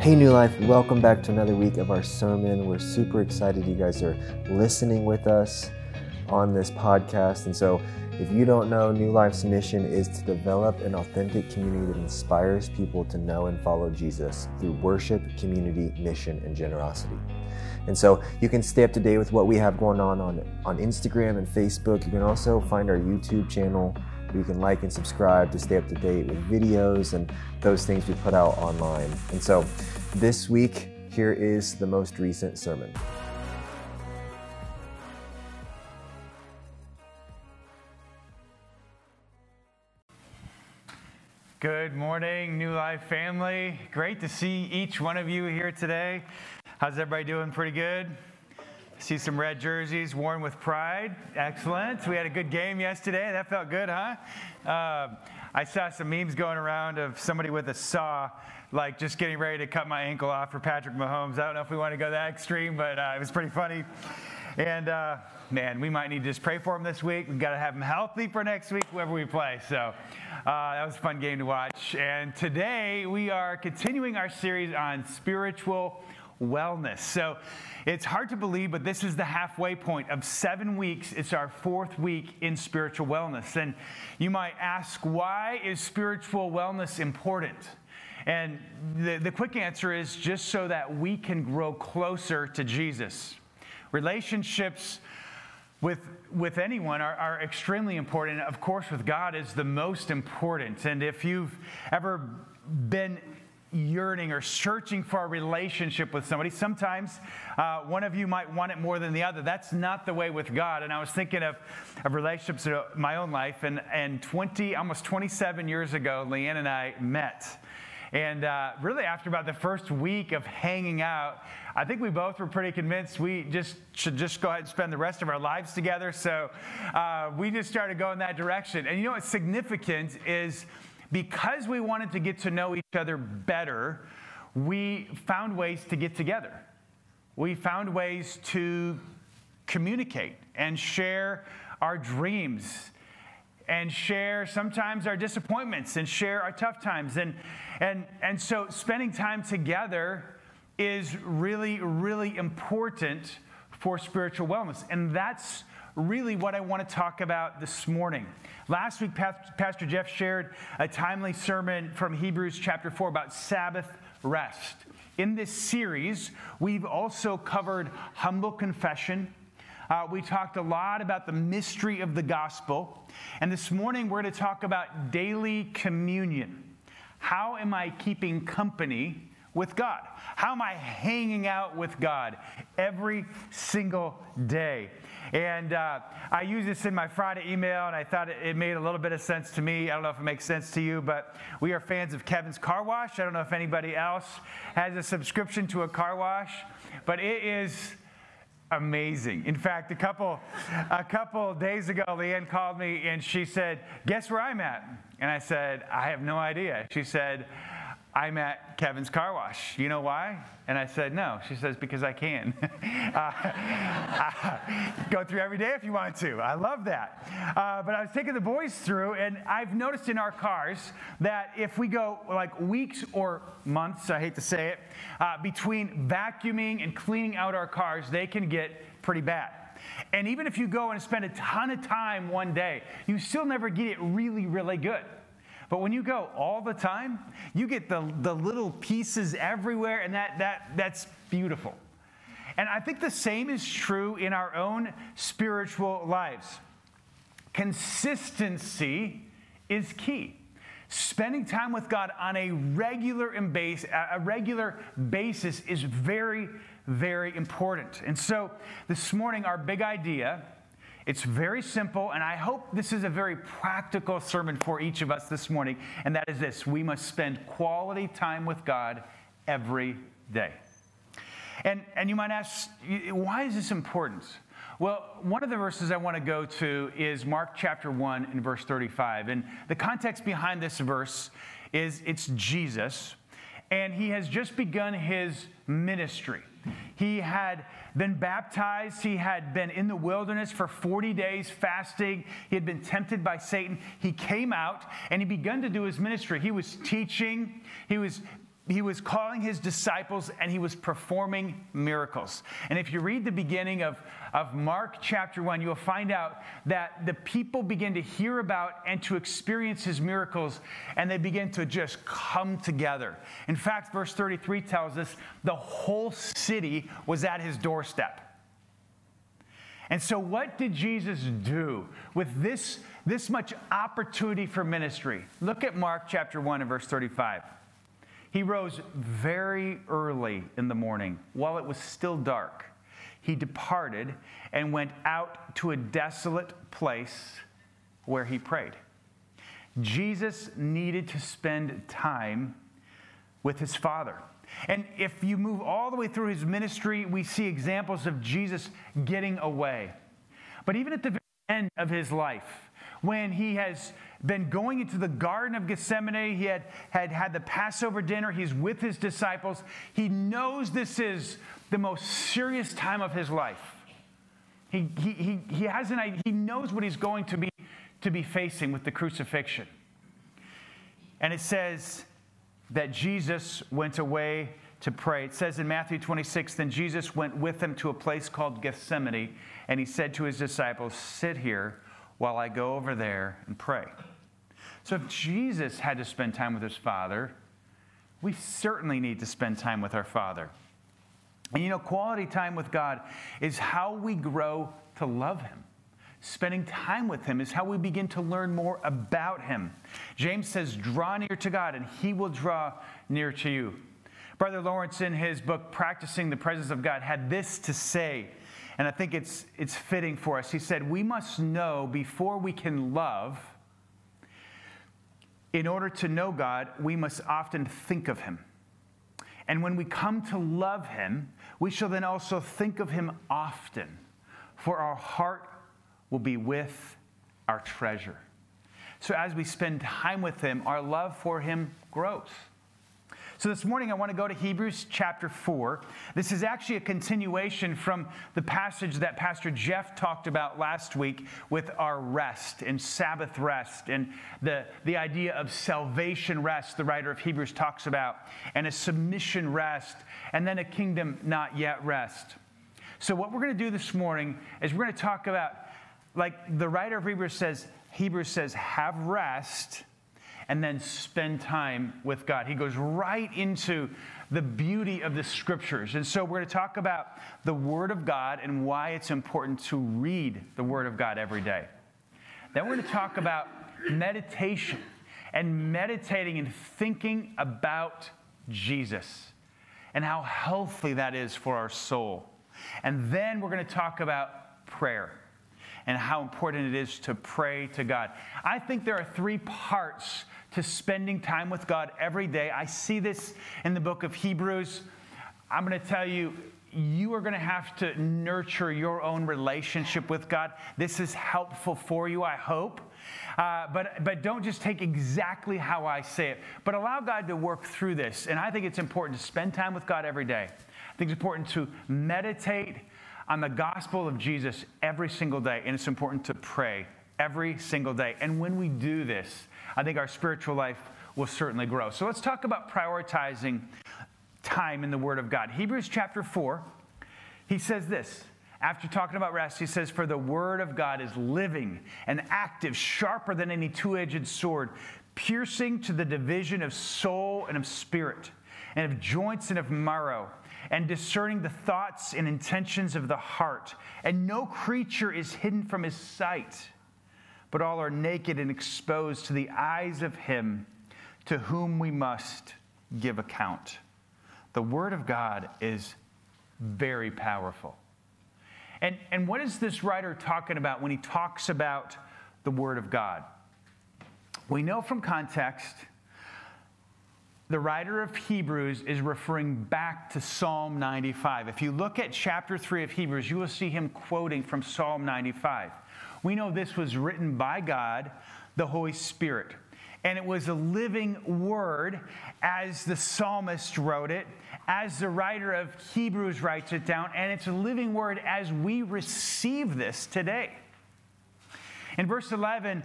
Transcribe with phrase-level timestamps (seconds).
[0.00, 2.64] Hey, New Life, welcome back to another week of our sermon.
[2.64, 4.16] We're super excited you guys are
[4.48, 5.70] listening with us
[6.30, 7.44] on this podcast.
[7.44, 7.82] And so,
[8.12, 12.70] if you don't know, New Life's mission is to develop an authentic community that inspires
[12.70, 17.18] people to know and follow Jesus through worship, community, mission, and generosity.
[17.86, 20.40] And so you can stay up to date with what we have going on on,
[20.64, 22.06] on Instagram and Facebook.
[22.06, 23.94] You can also find our YouTube channel
[24.34, 28.06] you can like and subscribe to stay up to date with videos and those things
[28.08, 29.10] we put out online.
[29.32, 29.64] And so
[30.16, 32.92] this week, here is the most recent sermon.
[41.60, 43.78] Good morning, New Life family.
[43.92, 46.22] Great to see each one of you here today.
[46.78, 47.50] How's everybody doing?
[47.50, 48.06] Pretty good?
[49.00, 51.16] See some red jerseys worn with pride.
[51.34, 52.06] Excellent.
[52.06, 53.32] We had a good game yesterday.
[53.32, 54.16] That felt good, huh?
[54.68, 55.14] Uh,
[55.54, 58.28] I saw some memes going around of somebody with a saw,
[58.72, 61.38] like just getting ready to cut my ankle off for Patrick Mahomes.
[61.38, 63.48] I don't know if we want to go that extreme, but uh, it was pretty
[63.48, 63.84] funny.
[64.58, 65.16] And uh,
[65.50, 67.26] man, we might need to just pray for him this week.
[67.26, 69.60] We've got to have him healthy for next week, whoever we play.
[69.66, 69.94] So uh,
[70.44, 71.94] that was a fun game to watch.
[71.94, 76.04] And today we are continuing our series on spiritual
[76.40, 77.00] wellness.
[77.00, 77.36] So
[77.86, 81.12] it's hard to believe, but this is the halfway point of seven weeks.
[81.12, 83.56] It's our fourth week in spiritual wellness.
[83.56, 83.74] And
[84.18, 87.58] you might ask, why is spiritual wellness important?
[88.26, 88.58] And
[88.96, 93.34] the, the quick answer is just so that we can grow closer to Jesus.
[93.92, 95.00] Relationships
[95.80, 98.40] with, with anyone are, are extremely important.
[98.40, 100.84] Of course, with God is the most important.
[100.84, 101.58] And if you've
[101.90, 102.18] ever
[102.88, 103.18] been
[103.72, 106.50] yearning or searching for a relationship with somebody.
[106.50, 107.20] Sometimes
[107.56, 109.42] uh, one of you might want it more than the other.
[109.42, 110.82] That's not the way with God.
[110.82, 111.56] And I was thinking of,
[112.04, 113.62] of relationships in my own life.
[113.62, 117.46] And, and 20, almost 27 years ago, Leanne and I met.
[118.12, 121.44] And uh, really, after about the first week of hanging out,
[121.76, 124.92] I think we both were pretty convinced we just should just go ahead and spend
[124.92, 126.10] the rest of our lives together.
[126.10, 126.50] So
[126.92, 128.88] uh, we just started going that direction.
[128.88, 130.66] And you know what's significant is
[131.12, 134.06] because we wanted to get to know each other better,
[134.54, 136.52] we found ways to get together.
[137.36, 138.98] We found ways to
[139.66, 141.44] communicate and share
[141.80, 142.90] our dreams
[143.68, 147.16] and share sometimes our disappointments and share our tough times.
[147.16, 147.34] And,
[147.78, 150.24] and, and so spending time together
[150.76, 153.38] is really, really important
[153.70, 154.84] for spiritual wellness.
[154.90, 155.62] And that's
[156.00, 158.26] really what I want to talk about this morning.
[158.68, 163.86] Last week, Pastor Jeff shared a timely sermon from Hebrews chapter 4 about Sabbath
[164.22, 164.76] rest.
[165.18, 169.32] In this series, we've also covered humble confession.
[169.90, 173.06] Uh, we talked a lot about the mystery of the gospel.
[173.40, 176.64] And this morning, we're going to talk about daily communion.
[177.18, 180.00] How am I keeping company with God?
[180.36, 182.38] How am I hanging out with God
[182.78, 184.16] every single
[184.46, 184.90] day?
[185.32, 188.72] And uh, I use this in my Friday email, and I thought it, it, made
[188.72, 189.90] a little bit of sense to me.
[189.90, 192.58] I don't know if it makes sense to you, but we are fans of Kevin's
[192.58, 193.18] Car Wash.
[193.20, 194.26] I don't know if anybody else
[194.74, 196.52] has a subscription to a car wash,
[197.06, 197.94] but it is
[198.72, 199.44] amazing.
[199.46, 200.38] In fact, a couple,
[200.90, 204.88] a couple days ago, Leanne called me and she said, Guess where I'm at?
[205.18, 206.86] And I said, I have no idea.
[206.90, 207.46] She said,
[208.12, 209.78] I'm at Kevin's car wash.
[209.78, 210.44] You know why?
[210.66, 211.38] And I said, no.
[211.48, 212.54] She says, because I can.
[213.14, 214.58] uh,
[215.10, 216.40] go through every day if you want to.
[216.40, 217.28] I love that.
[217.56, 221.52] Uh, but I was taking the boys through, and I've noticed in our cars that
[221.56, 224.78] if we go like weeks or months, I hate to say it,
[225.20, 228.72] uh, between vacuuming and cleaning out our cars, they can get
[229.02, 229.50] pretty bad.
[230.12, 233.46] And even if you go and spend a ton of time one day, you still
[233.46, 235.04] never get it really, really good.
[235.70, 237.20] But when you go all the time,
[237.54, 241.74] you get the, the little pieces everywhere, and that, that, that's beautiful.
[242.58, 246.58] And I think the same is true in our own spiritual lives.
[247.52, 249.22] Consistency
[249.68, 250.36] is key.
[250.88, 254.76] Spending time with God on a regular, a regular
[255.08, 256.48] basis is very,
[256.88, 258.02] very important.
[258.04, 258.50] And so
[258.88, 260.42] this morning, our big idea
[261.06, 265.10] it's very simple, and I hope this is a very practical sermon for each of
[265.10, 269.02] us this morning, and that is this we must spend quality time with God
[269.48, 269.96] every
[270.32, 270.52] day.
[271.64, 272.70] And, and you might ask,
[273.10, 274.24] why is this important?
[274.78, 278.42] Well, one of the verses I want to go to is Mark chapter 1 and
[278.42, 279.28] verse 35.
[279.28, 281.30] And the context behind this verse
[281.72, 283.14] is it's Jesus,
[283.70, 286.40] and he has just begun his ministry.
[286.96, 287.64] He had
[287.96, 289.02] been baptized.
[289.02, 292.24] He had been in the wilderness for 40 days fasting.
[292.48, 293.78] He had been tempted by Satan.
[294.00, 296.40] He came out and he began to do his ministry.
[296.40, 298.22] He was teaching, he was
[298.70, 302.42] he was calling his disciples and he was performing miracles.
[302.68, 303.98] And if you read the beginning of,
[304.32, 309.02] of Mark chapter 1, you'll find out that the people begin to hear about and
[309.02, 310.60] to experience his miracles,
[310.96, 313.16] and they begin to just come together.
[313.48, 318.20] In fact, verse 33 tells us the whole city was at his doorstep.
[319.90, 325.24] And so, what did Jesus do with this, this much opportunity for ministry?
[325.40, 327.42] Look at Mark chapter 1 and verse 35.
[328.30, 332.64] He rose very early in the morning while it was still dark.
[333.20, 334.14] He departed
[334.52, 337.34] and went out to a desolate place
[338.04, 338.72] where he prayed.
[339.80, 342.54] Jesus needed to spend time
[343.42, 344.16] with his Father.
[344.66, 348.68] And if you move all the way through his ministry, we see examples of Jesus
[349.04, 349.92] getting away.
[350.66, 351.18] But even at the
[351.48, 353.92] end of his life, when he has
[354.24, 356.36] been going into the Garden of Gethsemane.
[356.36, 358.30] He had, had had the Passover dinner.
[358.30, 359.62] He's with his disciples.
[359.92, 361.38] He knows this is
[361.70, 363.60] the most serious time of his life.
[364.70, 367.48] He, he, he, he, has an idea, he knows what he's going to be,
[368.02, 369.66] to be facing with the crucifixion.
[371.20, 372.04] And it says
[372.70, 374.50] that Jesus went away
[374.80, 375.24] to pray.
[375.24, 379.34] It says in Matthew 26, then Jesus went with them to a place called Gethsemane,
[379.68, 381.80] and he said to his disciples, Sit here
[382.18, 383.86] while I go over there and pray.
[384.84, 387.32] So if Jesus had to spend time with his Father,
[388.22, 390.50] we certainly need to spend time with our Father.
[391.52, 393.00] And you know, quality time with God
[393.40, 395.64] is how we grow to love Him.
[396.20, 399.72] Spending time with Him is how we begin to learn more about Him.
[400.16, 402.74] James says, Draw near to God, and He will draw
[403.08, 403.74] near to you.
[404.38, 408.28] Brother Lawrence, in his book, Practicing the Presence of God, had this to say
[408.80, 410.50] and I think it's, it's fitting for us.
[410.50, 413.38] He said, We must know before we can love,
[415.52, 418.38] in order to know God, we must often think of Him.
[419.48, 423.98] And when we come to love Him, we shall then also think of Him often,
[424.56, 425.48] for our heart
[426.10, 426.96] will be with
[427.48, 428.18] our treasure.
[429.00, 432.28] So as we spend time with Him, our love for Him grows.
[433.40, 435.80] So this morning I want to go to Hebrews chapter 4.
[436.14, 441.24] This is actually a continuation from the passage that Pastor Jeff talked about last week
[441.48, 447.10] with our rest and Sabbath rest and the, the idea of salvation rest, the writer
[447.10, 448.16] of Hebrews talks about,
[448.54, 449.96] and a submission rest,
[450.34, 452.34] and then a kingdom not yet rest.
[452.98, 455.52] So what we're going to do this morning is we're going to talk about,
[456.14, 459.84] like the writer of Hebrews says, Hebrews says, have rest
[460.50, 462.48] and then spend time with God.
[462.48, 463.88] He goes right into
[464.32, 465.94] the beauty of the scriptures.
[465.94, 467.06] And so we're going to talk about
[467.44, 471.40] the Word of God and why it's important to read the Word of God every
[471.40, 471.68] day.
[472.52, 473.46] Then we're going to talk about
[473.88, 474.80] meditation
[475.32, 478.10] and meditating and thinking about
[478.48, 479.32] Jesus
[479.94, 482.28] and how healthy that is for our soul.
[482.82, 485.12] And then we're going to talk about prayer
[485.86, 488.10] and how important it is to pray to God.
[488.42, 492.50] I think there are three parts to spending time with God every day.
[492.50, 494.82] I see this in the book of Hebrews.
[495.50, 496.32] I'm going to tell you,
[496.72, 500.52] you are going to have to nurture your own relationship with God.
[500.76, 502.80] This is helpful for you, I hope.
[503.36, 507.36] Uh, but, but don't just take exactly how I say it, but allow God to
[507.36, 508.26] work through this.
[508.26, 510.48] And I think it's important to spend time with God every day.
[510.48, 512.76] I think it's important to meditate
[513.28, 515.62] on the gospel of Jesus every single day.
[515.64, 516.86] And it's important to pray
[517.18, 518.16] every single day.
[518.20, 520.80] And when we do this, I think our spiritual life
[521.16, 521.90] will certainly grow.
[521.90, 523.60] So let's talk about prioritizing
[524.42, 525.50] time in the Word of God.
[525.50, 526.62] Hebrews chapter 4,
[527.48, 528.24] he says this.
[528.62, 532.76] After talking about rest, he says, For the Word of God is living and active,
[532.76, 534.70] sharper than any two edged sword,
[535.14, 538.30] piercing to the division of soul and of spirit,
[538.76, 540.28] and of joints and of marrow,
[540.70, 543.74] and discerning the thoughts and intentions of the heart.
[544.04, 546.68] And no creature is hidden from his sight
[547.50, 550.66] but all are naked and exposed to the eyes of Him
[551.26, 552.54] to whom we must
[552.98, 553.78] give account.
[554.52, 555.94] The Word of God is
[556.58, 557.76] very powerful.
[558.80, 561.96] And, and what is this writer talking about when he talks about
[562.44, 563.24] the Word of God?
[564.48, 565.76] We know from context,
[567.50, 571.48] the writer of Hebrews is referring back to Psalm 95.
[571.48, 575.04] If you look at chapter 3 of Hebrews, you will see him quoting from Psalm
[575.04, 575.72] 95.
[576.22, 578.10] We know this was written by God,
[578.56, 579.54] the Holy Spirit.
[580.02, 582.00] And it was a living word
[582.42, 584.26] as the psalmist wrote it,
[584.66, 588.82] as the writer of Hebrews writes it down, and it's a living word as we
[588.82, 590.52] receive this today.
[591.98, 592.82] In verse 11,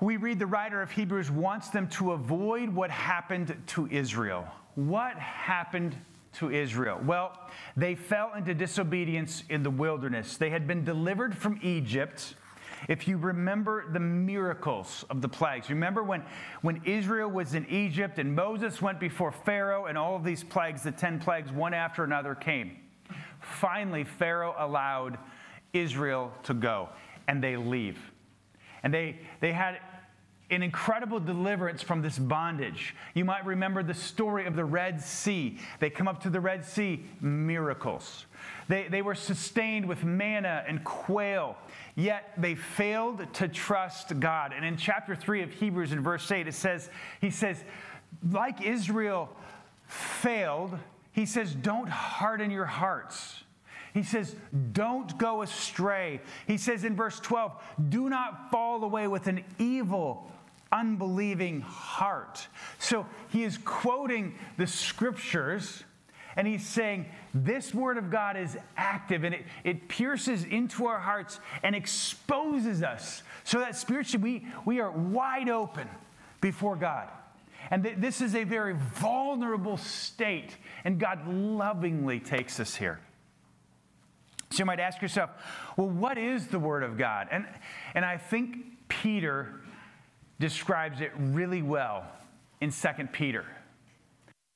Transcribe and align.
we 0.00 0.16
read 0.16 0.38
the 0.38 0.46
writer 0.46 0.82
of 0.82 0.90
Hebrews 0.90 1.30
wants 1.30 1.70
them 1.70 1.88
to 1.90 2.12
avoid 2.12 2.68
what 2.68 2.90
happened 2.90 3.56
to 3.68 3.88
Israel. 3.88 4.46
What 4.74 5.16
happened 5.16 5.96
to 6.34 6.50
Israel? 6.50 7.00
Well, 7.04 7.38
they 7.76 7.94
fell 7.94 8.32
into 8.36 8.52
disobedience 8.52 9.44
in 9.48 9.62
the 9.62 9.70
wilderness. 9.70 10.36
They 10.36 10.50
had 10.50 10.66
been 10.66 10.84
delivered 10.84 11.36
from 11.36 11.60
Egypt. 11.62 12.34
If 12.88 13.06
you 13.06 13.16
remember 13.16 13.90
the 13.92 14.00
miracles 14.00 15.04
of 15.10 15.20
the 15.20 15.28
plagues, 15.28 15.70
remember 15.70 16.02
when, 16.02 16.22
when 16.62 16.82
Israel 16.84 17.30
was 17.30 17.54
in 17.54 17.66
Egypt 17.68 18.18
and 18.18 18.34
Moses 18.34 18.82
went 18.82 18.98
before 18.98 19.32
Pharaoh 19.32 19.86
and 19.86 19.96
all 19.96 20.16
of 20.16 20.24
these 20.24 20.42
plagues, 20.42 20.82
the 20.82 20.92
10 20.92 21.20
plagues, 21.20 21.52
one 21.52 21.74
after 21.74 22.04
another 22.04 22.34
came. 22.34 22.76
Finally, 23.40 24.04
Pharaoh 24.04 24.54
allowed 24.58 25.18
Israel 25.72 26.32
to 26.44 26.54
go 26.54 26.88
and 27.28 27.42
they 27.42 27.56
leave. 27.56 27.98
And 28.82 28.92
they, 28.92 29.18
they 29.40 29.52
had 29.52 29.78
an 30.50 30.62
incredible 30.62 31.18
deliverance 31.18 31.82
from 31.82 32.02
this 32.02 32.18
bondage. 32.18 32.94
You 33.14 33.24
might 33.24 33.46
remember 33.46 33.82
the 33.82 33.94
story 33.94 34.46
of 34.46 34.54
the 34.54 34.64
Red 34.64 35.00
Sea. 35.00 35.58
They 35.80 35.88
come 35.88 36.08
up 36.08 36.22
to 36.22 36.30
the 36.30 36.40
Red 36.40 36.64
Sea, 36.64 37.04
miracles. 37.20 38.26
They, 38.68 38.88
they 38.88 39.02
were 39.02 39.14
sustained 39.14 39.86
with 39.86 40.04
manna 40.04 40.64
and 40.66 40.84
quail, 40.84 41.56
yet 41.94 42.32
they 42.38 42.54
failed 42.54 43.32
to 43.34 43.48
trust 43.48 44.18
God. 44.20 44.52
And 44.54 44.64
in 44.64 44.76
chapter 44.76 45.14
3 45.14 45.42
of 45.42 45.50
Hebrews, 45.52 45.92
in 45.92 46.02
verse 46.02 46.30
8, 46.30 46.48
it 46.48 46.54
says, 46.54 46.90
He 47.20 47.30
says, 47.30 47.62
like 48.30 48.62
Israel 48.62 49.30
failed, 49.86 50.78
He 51.12 51.26
says, 51.26 51.54
don't 51.54 51.88
harden 51.88 52.50
your 52.50 52.66
hearts. 52.66 53.42
He 53.94 54.02
says, 54.02 54.34
Don't 54.72 55.16
go 55.18 55.42
astray. 55.42 56.20
He 56.46 56.56
says 56.56 56.84
in 56.84 56.96
verse 56.96 57.20
12, 57.20 57.52
Do 57.88 58.08
not 58.08 58.50
fall 58.50 58.82
away 58.84 59.06
with 59.06 59.26
an 59.26 59.44
evil, 59.58 60.30
unbelieving 60.70 61.60
heart. 61.60 62.46
So 62.78 63.06
he 63.28 63.44
is 63.44 63.58
quoting 63.58 64.34
the 64.56 64.66
scriptures 64.66 65.84
and 66.36 66.46
he's 66.46 66.66
saying, 66.66 67.06
This 67.34 67.74
word 67.74 67.98
of 67.98 68.10
God 68.10 68.36
is 68.36 68.56
active 68.76 69.24
and 69.24 69.34
it, 69.34 69.44
it 69.64 69.88
pierces 69.88 70.44
into 70.44 70.86
our 70.86 70.98
hearts 70.98 71.40
and 71.62 71.74
exposes 71.74 72.82
us 72.82 73.22
so 73.44 73.58
that 73.58 73.76
spiritually 73.76 74.22
we, 74.22 74.46
we 74.64 74.80
are 74.80 74.90
wide 74.90 75.48
open 75.48 75.88
before 76.40 76.76
God. 76.76 77.08
And 77.70 77.82
th- 77.82 77.96
this 77.98 78.20
is 78.20 78.34
a 78.34 78.44
very 78.44 78.74
vulnerable 78.94 79.76
state, 79.76 80.56
and 80.84 80.98
God 80.98 81.26
lovingly 81.28 82.20
takes 82.20 82.60
us 82.60 82.74
here. 82.74 83.00
So 84.50 84.58
you 84.58 84.66
might 84.66 84.80
ask 84.80 85.00
yourself, 85.00 85.30
well, 85.76 85.88
what 85.88 86.18
is 86.18 86.48
the 86.48 86.58
Word 86.58 86.82
of 86.82 86.98
God? 86.98 87.28
And, 87.30 87.46
and 87.94 88.04
I 88.04 88.18
think 88.18 88.88
Peter 88.88 89.60
describes 90.38 91.00
it 91.00 91.12
really 91.16 91.62
well 91.62 92.04
in 92.60 92.70
2 92.70 92.88
Peter. 93.12 93.46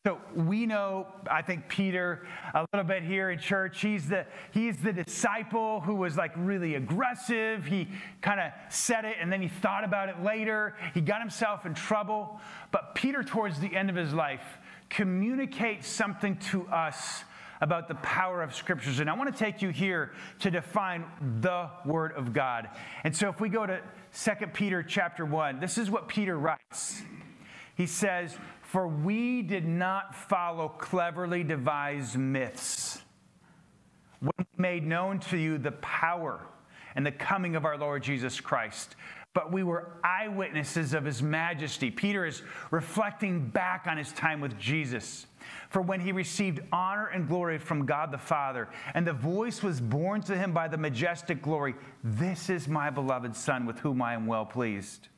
So 0.07 0.21
we 0.37 0.67
know, 0.67 1.09
I 1.29 1.43
think 1.43 1.67
Peter, 1.67 2.29
a 2.55 2.65
little 2.73 2.87
bit 2.87 3.03
here 3.03 3.31
in 3.31 3.41
church, 3.41 3.81
he's 3.81 4.09
the, 4.09 4.25
he's 4.53 4.77
the 4.77 4.93
disciple 4.93 5.81
who 5.81 5.97
was 5.97 6.17
like 6.17 6.31
really 6.37 6.77
aggressive. 6.77 7.65
He 7.65 7.89
kind 8.23 8.39
of 8.39 8.53
said 8.69 9.05
it 9.05 9.17
and 9.21 9.33
then 9.33 9.43
he 9.43 9.49
thought 9.49 9.83
about 9.83 10.09
it 10.09 10.23
later. 10.23 10.77
He 10.95 11.01
got 11.01 11.21
himself 11.21 11.67
in 11.67 11.75
trouble. 11.75 12.41
But 12.71 12.95
Peter, 12.95 13.25
towards 13.25 13.59
the 13.59 13.75
end 13.75 13.91
of 13.91 13.97
his 13.97 14.15
life, 14.15 14.45
communicates 14.91 15.89
something 15.89 16.37
to 16.53 16.69
us 16.69 17.25
about 17.61 17.89
the 17.89 17.97
power 17.97 18.45
of 18.45 18.55
scriptures. 18.55 19.01
And 19.01 19.11
I 19.11 19.15
want 19.15 19.37
to 19.37 19.37
take 19.37 19.61
you 19.61 19.71
here 19.71 20.13
to 20.39 20.53
define 20.53 21.05
the 21.41 21.69
word 21.85 22.13
of 22.13 22.33
God. 22.33 22.69
And 23.03 23.17
so 23.17 23.29
if 23.29 23.41
we 23.41 23.49
go 23.49 23.67
to 23.67 23.81
2 24.17 24.47
Peter 24.53 24.85
chapter 24.85 25.25
1, 25.25 25.59
this 25.59 25.77
is 25.77 25.91
what 25.91 26.07
Peter 26.07 26.39
writes. 26.39 27.03
He 27.77 27.87
says, 27.87 28.39
For 28.77 28.89
we 28.89 29.41
did 29.41 29.67
not 29.67 30.15
follow 30.15 30.69
cleverly 30.69 31.43
devised 31.43 32.19
myths 32.19 33.01
when 34.21 34.35
we 34.37 34.45
made 34.59 34.87
known 34.87 35.19
to 35.31 35.39
you 35.39 35.57
the 35.57 35.73
power 35.73 36.47
and 36.95 37.07
the 37.07 37.11
coming 37.11 37.57
of 37.57 37.65
our 37.65 37.79
Lord 37.79 38.03
Jesus 38.03 38.39
Christ. 38.39 38.95
But 39.33 39.51
we 39.51 39.63
were 39.63 39.93
eyewitnesses 40.05 40.93
of 40.93 41.07
his 41.07 41.23
majesty. 41.23 41.91
Peter 41.91 42.27
is 42.27 42.43
reflecting 42.71 43.49
back 43.49 43.87
on 43.87 43.97
his 43.97 44.13
time 44.13 44.43
with 44.43 44.59
Jesus. 44.59 45.27
For 45.71 45.81
when 45.81 46.01
he 46.01 46.13
received 46.13 46.61
honor 46.71 47.07
and 47.07 47.27
glory 47.27 47.57
from 47.57 47.87
God 47.87 48.13
the 48.13 48.19
Father, 48.19 48.69
and 48.93 49.07
the 49.07 49.15
voice 49.15 49.63
was 49.63 49.81
borne 49.81 50.21
to 50.25 50.37
him 50.37 50.53
by 50.53 50.69
the 50.69 50.77
majestic 50.77 51.41
glory, 51.41 51.77
This 52.05 52.51
is 52.51 52.69
my 52.69 52.91
beloved 52.91 53.35
Son, 53.35 53.65
with 53.65 53.79
whom 53.79 54.03
I 54.03 54.13
am 54.13 54.27
well 54.27 54.45
pleased. 54.45 55.09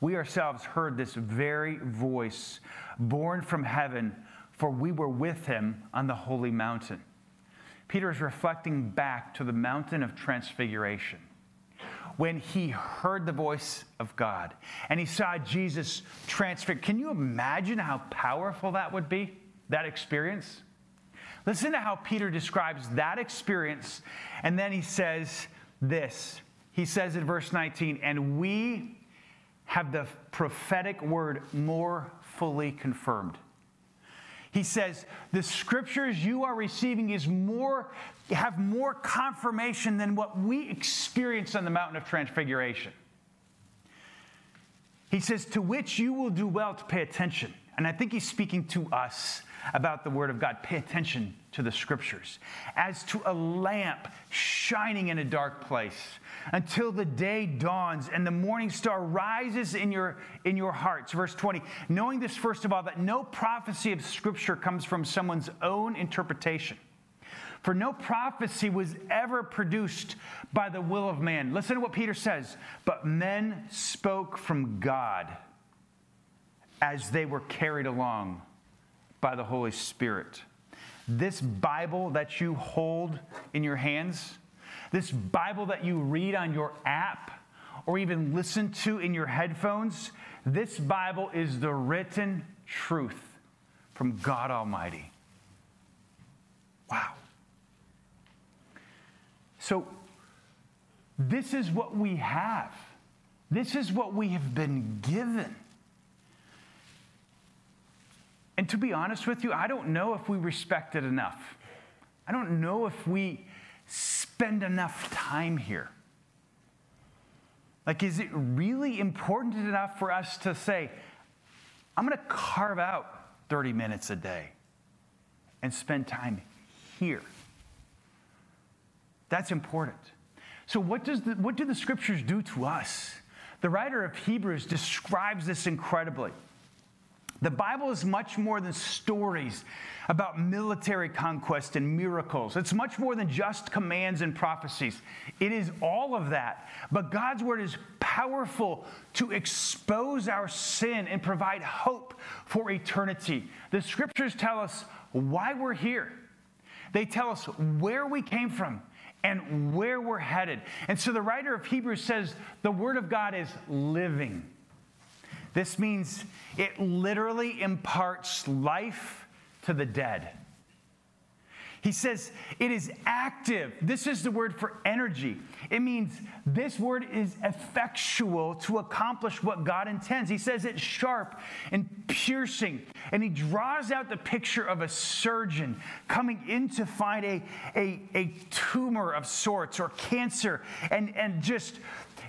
We 0.00 0.16
ourselves 0.16 0.64
heard 0.64 0.96
this 0.96 1.14
very 1.14 1.78
voice 1.78 2.60
born 2.98 3.42
from 3.42 3.64
heaven, 3.64 4.14
for 4.52 4.70
we 4.70 4.92
were 4.92 5.08
with 5.08 5.46
him 5.46 5.82
on 5.92 6.06
the 6.06 6.14
holy 6.14 6.50
mountain. 6.50 7.02
Peter 7.88 8.10
is 8.10 8.20
reflecting 8.20 8.88
back 8.90 9.34
to 9.34 9.44
the 9.44 9.52
mountain 9.52 10.02
of 10.02 10.14
transfiguration 10.14 11.18
when 12.16 12.38
he 12.38 12.68
heard 12.68 13.26
the 13.26 13.32
voice 13.32 13.84
of 13.98 14.14
God 14.16 14.54
and 14.88 15.00
he 15.00 15.06
saw 15.06 15.38
Jesus 15.38 16.02
transfigured. 16.26 16.84
Can 16.84 16.98
you 16.98 17.10
imagine 17.10 17.78
how 17.78 18.02
powerful 18.10 18.72
that 18.72 18.92
would 18.92 19.08
be? 19.08 19.36
that 19.70 19.86
experience? 19.86 20.62
Listen 21.46 21.72
to 21.72 21.78
how 21.78 21.96
Peter 21.96 22.30
describes 22.30 22.86
that 22.90 23.18
experience, 23.18 24.02
and 24.42 24.58
then 24.58 24.72
he 24.72 24.82
says 24.82 25.46
this. 25.80 26.40
He 26.72 26.84
says 26.84 27.16
in 27.16 27.24
verse 27.24 27.52
19, 27.52 28.00
and 28.02 28.38
we 28.38 28.99
have 29.70 29.92
the 29.92 30.04
prophetic 30.32 31.00
word 31.00 31.42
more 31.52 32.10
fully 32.38 32.72
confirmed. 32.72 33.38
He 34.50 34.64
says, 34.64 35.06
the 35.30 35.44
scriptures 35.44 36.24
you 36.24 36.42
are 36.42 36.56
receiving 36.56 37.10
is 37.10 37.28
more, 37.28 37.92
have 38.32 38.58
more 38.58 38.94
confirmation 38.94 39.96
than 39.96 40.16
what 40.16 40.36
we 40.36 40.68
experienced 40.68 41.54
on 41.54 41.64
the 41.64 41.70
mountain 41.70 41.96
of 41.96 42.04
transfiguration. 42.04 42.90
He 45.08 45.20
says, 45.20 45.44
to 45.44 45.62
which 45.62 46.00
you 46.00 46.14
will 46.14 46.30
do 46.30 46.48
well 46.48 46.74
to 46.74 46.84
pay 46.86 47.02
attention. 47.02 47.54
And 47.78 47.86
I 47.86 47.92
think 47.92 48.10
he's 48.10 48.26
speaking 48.26 48.64
to 48.68 48.88
us 48.92 49.42
about 49.72 50.02
the 50.02 50.10
Word 50.10 50.30
of 50.30 50.40
God. 50.40 50.64
Pay 50.64 50.78
attention 50.78 51.36
to 51.52 51.62
the 51.62 51.70
Scriptures 51.70 52.40
as 52.74 53.04
to 53.04 53.22
a 53.24 53.32
lamp 53.32 54.08
shining 54.30 55.08
in 55.08 55.18
a 55.18 55.24
dark 55.24 55.64
place 55.64 56.18
until 56.52 56.92
the 56.92 57.04
day 57.04 57.46
dawns 57.46 58.08
and 58.12 58.26
the 58.26 58.30
morning 58.30 58.70
star 58.70 59.02
rises 59.02 59.74
in 59.74 59.92
your, 59.92 60.18
in 60.44 60.56
your 60.56 60.72
hearts. 60.72 61.12
Verse 61.12 61.34
20, 61.34 61.62
knowing 61.88 62.20
this, 62.20 62.36
first 62.36 62.64
of 62.64 62.72
all, 62.72 62.82
that 62.82 63.00
no 63.00 63.24
prophecy 63.24 63.92
of 63.92 64.04
Scripture 64.04 64.56
comes 64.56 64.84
from 64.84 65.04
someone's 65.04 65.50
own 65.62 65.96
interpretation. 65.96 66.76
For 67.62 67.74
no 67.74 67.92
prophecy 67.92 68.70
was 68.70 68.94
ever 69.10 69.42
produced 69.42 70.16
by 70.52 70.70
the 70.70 70.80
will 70.80 71.08
of 71.08 71.20
man. 71.20 71.52
Listen 71.52 71.76
to 71.76 71.80
what 71.80 71.92
Peter 71.92 72.14
says. 72.14 72.56
But 72.84 73.04
men 73.04 73.64
spoke 73.70 74.38
from 74.38 74.80
God 74.80 75.28
as 76.80 77.10
they 77.10 77.26
were 77.26 77.40
carried 77.40 77.86
along 77.86 78.40
by 79.20 79.34
the 79.34 79.44
Holy 79.44 79.70
Spirit. 79.70 80.42
This 81.06 81.40
Bible 81.40 82.10
that 82.10 82.40
you 82.40 82.54
hold 82.54 83.18
in 83.52 83.62
your 83.62 83.76
hands, 83.76 84.38
this 84.90 85.10
Bible 85.10 85.66
that 85.66 85.84
you 85.84 85.98
read 85.98 86.34
on 86.34 86.52
your 86.52 86.72
app 86.84 87.30
or 87.86 87.98
even 87.98 88.34
listen 88.34 88.72
to 88.72 88.98
in 88.98 89.14
your 89.14 89.26
headphones, 89.26 90.12
this 90.44 90.78
Bible 90.78 91.30
is 91.32 91.60
the 91.60 91.72
written 91.72 92.44
truth 92.66 93.20
from 93.94 94.16
God 94.18 94.50
Almighty. 94.50 95.10
Wow. 96.90 97.12
So, 99.58 99.86
this 101.18 101.52
is 101.52 101.70
what 101.70 101.96
we 101.96 102.16
have. 102.16 102.74
This 103.50 103.74
is 103.74 103.92
what 103.92 104.14
we 104.14 104.28
have 104.28 104.54
been 104.54 105.00
given. 105.02 105.54
And 108.56 108.68
to 108.70 108.76
be 108.76 108.92
honest 108.92 109.26
with 109.26 109.44
you, 109.44 109.52
I 109.52 109.66
don't 109.66 109.88
know 109.88 110.14
if 110.14 110.28
we 110.28 110.38
respect 110.38 110.94
it 110.94 111.04
enough. 111.04 111.40
I 112.26 112.32
don't 112.32 112.60
know 112.60 112.86
if 112.86 113.06
we 113.06 113.46
spend 113.90 114.62
enough 114.62 115.10
time 115.10 115.56
here. 115.56 115.90
Like, 117.86 118.02
is 118.02 118.20
it 118.20 118.28
really 118.32 119.00
important 119.00 119.54
enough 119.54 119.98
for 119.98 120.12
us 120.12 120.36
to 120.38 120.54
say, 120.54 120.90
I'm 121.96 122.06
going 122.06 122.16
to 122.16 122.24
carve 122.28 122.78
out 122.78 123.06
30 123.48 123.72
minutes 123.72 124.10
a 124.10 124.16
day 124.16 124.50
and 125.62 125.74
spend 125.74 126.06
time 126.06 126.40
here? 126.98 127.22
That's 129.28 129.50
important. 129.50 129.98
So, 130.66 130.78
what, 130.78 131.04
does 131.04 131.22
the, 131.22 131.32
what 131.32 131.56
do 131.56 131.64
the 131.64 131.74
scriptures 131.74 132.22
do 132.22 132.42
to 132.42 132.66
us? 132.66 133.14
The 133.60 133.68
writer 133.68 134.04
of 134.04 134.16
Hebrews 134.16 134.66
describes 134.66 135.46
this 135.46 135.66
incredibly. 135.66 136.30
The 137.42 137.50
Bible 137.50 137.90
is 137.90 138.04
much 138.04 138.36
more 138.36 138.60
than 138.60 138.72
stories 138.74 139.64
about 140.08 140.38
military 140.38 141.08
conquest 141.08 141.74
and 141.74 141.96
miracles. 141.96 142.56
It's 142.56 142.74
much 142.74 142.98
more 142.98 143.14
than 143.14 143.30
just 143.30 143.72
commands 143.72 144.20
and 144.20 144.34
prophecies. 144.34 145.00
It 145.38 145.50
is 145.50 145.70
all 145.80 146.14
of 146.14 146.30
that. 146.30 146.68
But 146.92 147.10
God's 147.10 147.42
word 147.42 147.62
is 147.62 147.78
powerful 147.98 148.84
to 149.14 149.30
expose 149.30 150.28
our 150.28 150.48
sin 150.48 151.08
and 151.08 151.22
provide 151.22 151.62
hope 151.62 152.20
for 152.44 152.70
eternity. 152.70 153.48
The 153.70 153.80
scriptures 153.80 154.34
tell 154.34 154.60
us 154.60 154.84
why 155.12 155.54
we're 155.54 155.74
here, 155.74 156.12
they 156.92 157.06
tell 157.06 157.30
us 157.30 157.46
where 157.78 158.06
we 158.06 158.20
came 158.20 158.50
from 158.50 158.82
and 159.22 159.74
where 159.74 160.00
we're 160.00 160.18
headed. 160.18 160.60
And 160.88 160.98
so 160.98 161.12
the 161.12 161.22
writer 161.22 161.54
of 161.54 161.64
Hebrews 161.64 162.02
says 162.02 162.34
the 162.62 162.70
word 162.70 162.96
of 162.96 163.08
God 163.08 163.34
is 163.34 163.48
living. 163.68 164.44
This 165.52 165.78
means 165.78 166.24
it 166.56 166.78
literally 166.78 167.60
imparts 167.60 168.46
life 168.46 169.26
to 169.62 169.74
the 169.74 169.86
dead. 169.86 170.30
He 171.82 171.92
says 171.92 172.30
it 172.58 172.70
is 172.70 172.92
active. 173.06 173.72
This 173.80 174.06
is 174.06 174.22
the 174.22 174.30
word 174.30 174.58
for 174.58 174.76
energy. 174.84 175.38
It 175.70 175.80
means 175.80 176.12
this 176.44 176.78
word 176.78 177.06
is 177.10 177.36
effectual 177.42 178.56
to 178.56 178.78
accomplish 178.78 179.42
what 179.42 179.64
God 179.64 179.88
intends. 179.88 180.28
He 180.28 180.36
says 180.36 180.66
it's 180.66 180.82
sharp 180.82 181.40
and 181.72 181.88
piercing. 182.06 182.82
And 183.12 183.22
he 183.22 183.30
draws 183.30 183.90
out 183.90 184.10
the 184.10 184.18
picture 184.18 184.64
of 184.64 184.82
a 184.82 184.88
surgeon 184.88 185.80
coming 186.06 186.44
in 186.46 186.68
to 186.70 186.84
find 186.84 187.24
a, 187.24 187.42
a, 187.74 188.02
a 188.14 188.34
tumor 188.50 189.12
of 189.12 189.26
sorts 189.26 189.80
or 189.80 189.88
cancer 189.90 190.60
and, 190.90 191.16
and 191.16 191.42
just 191.42 191.80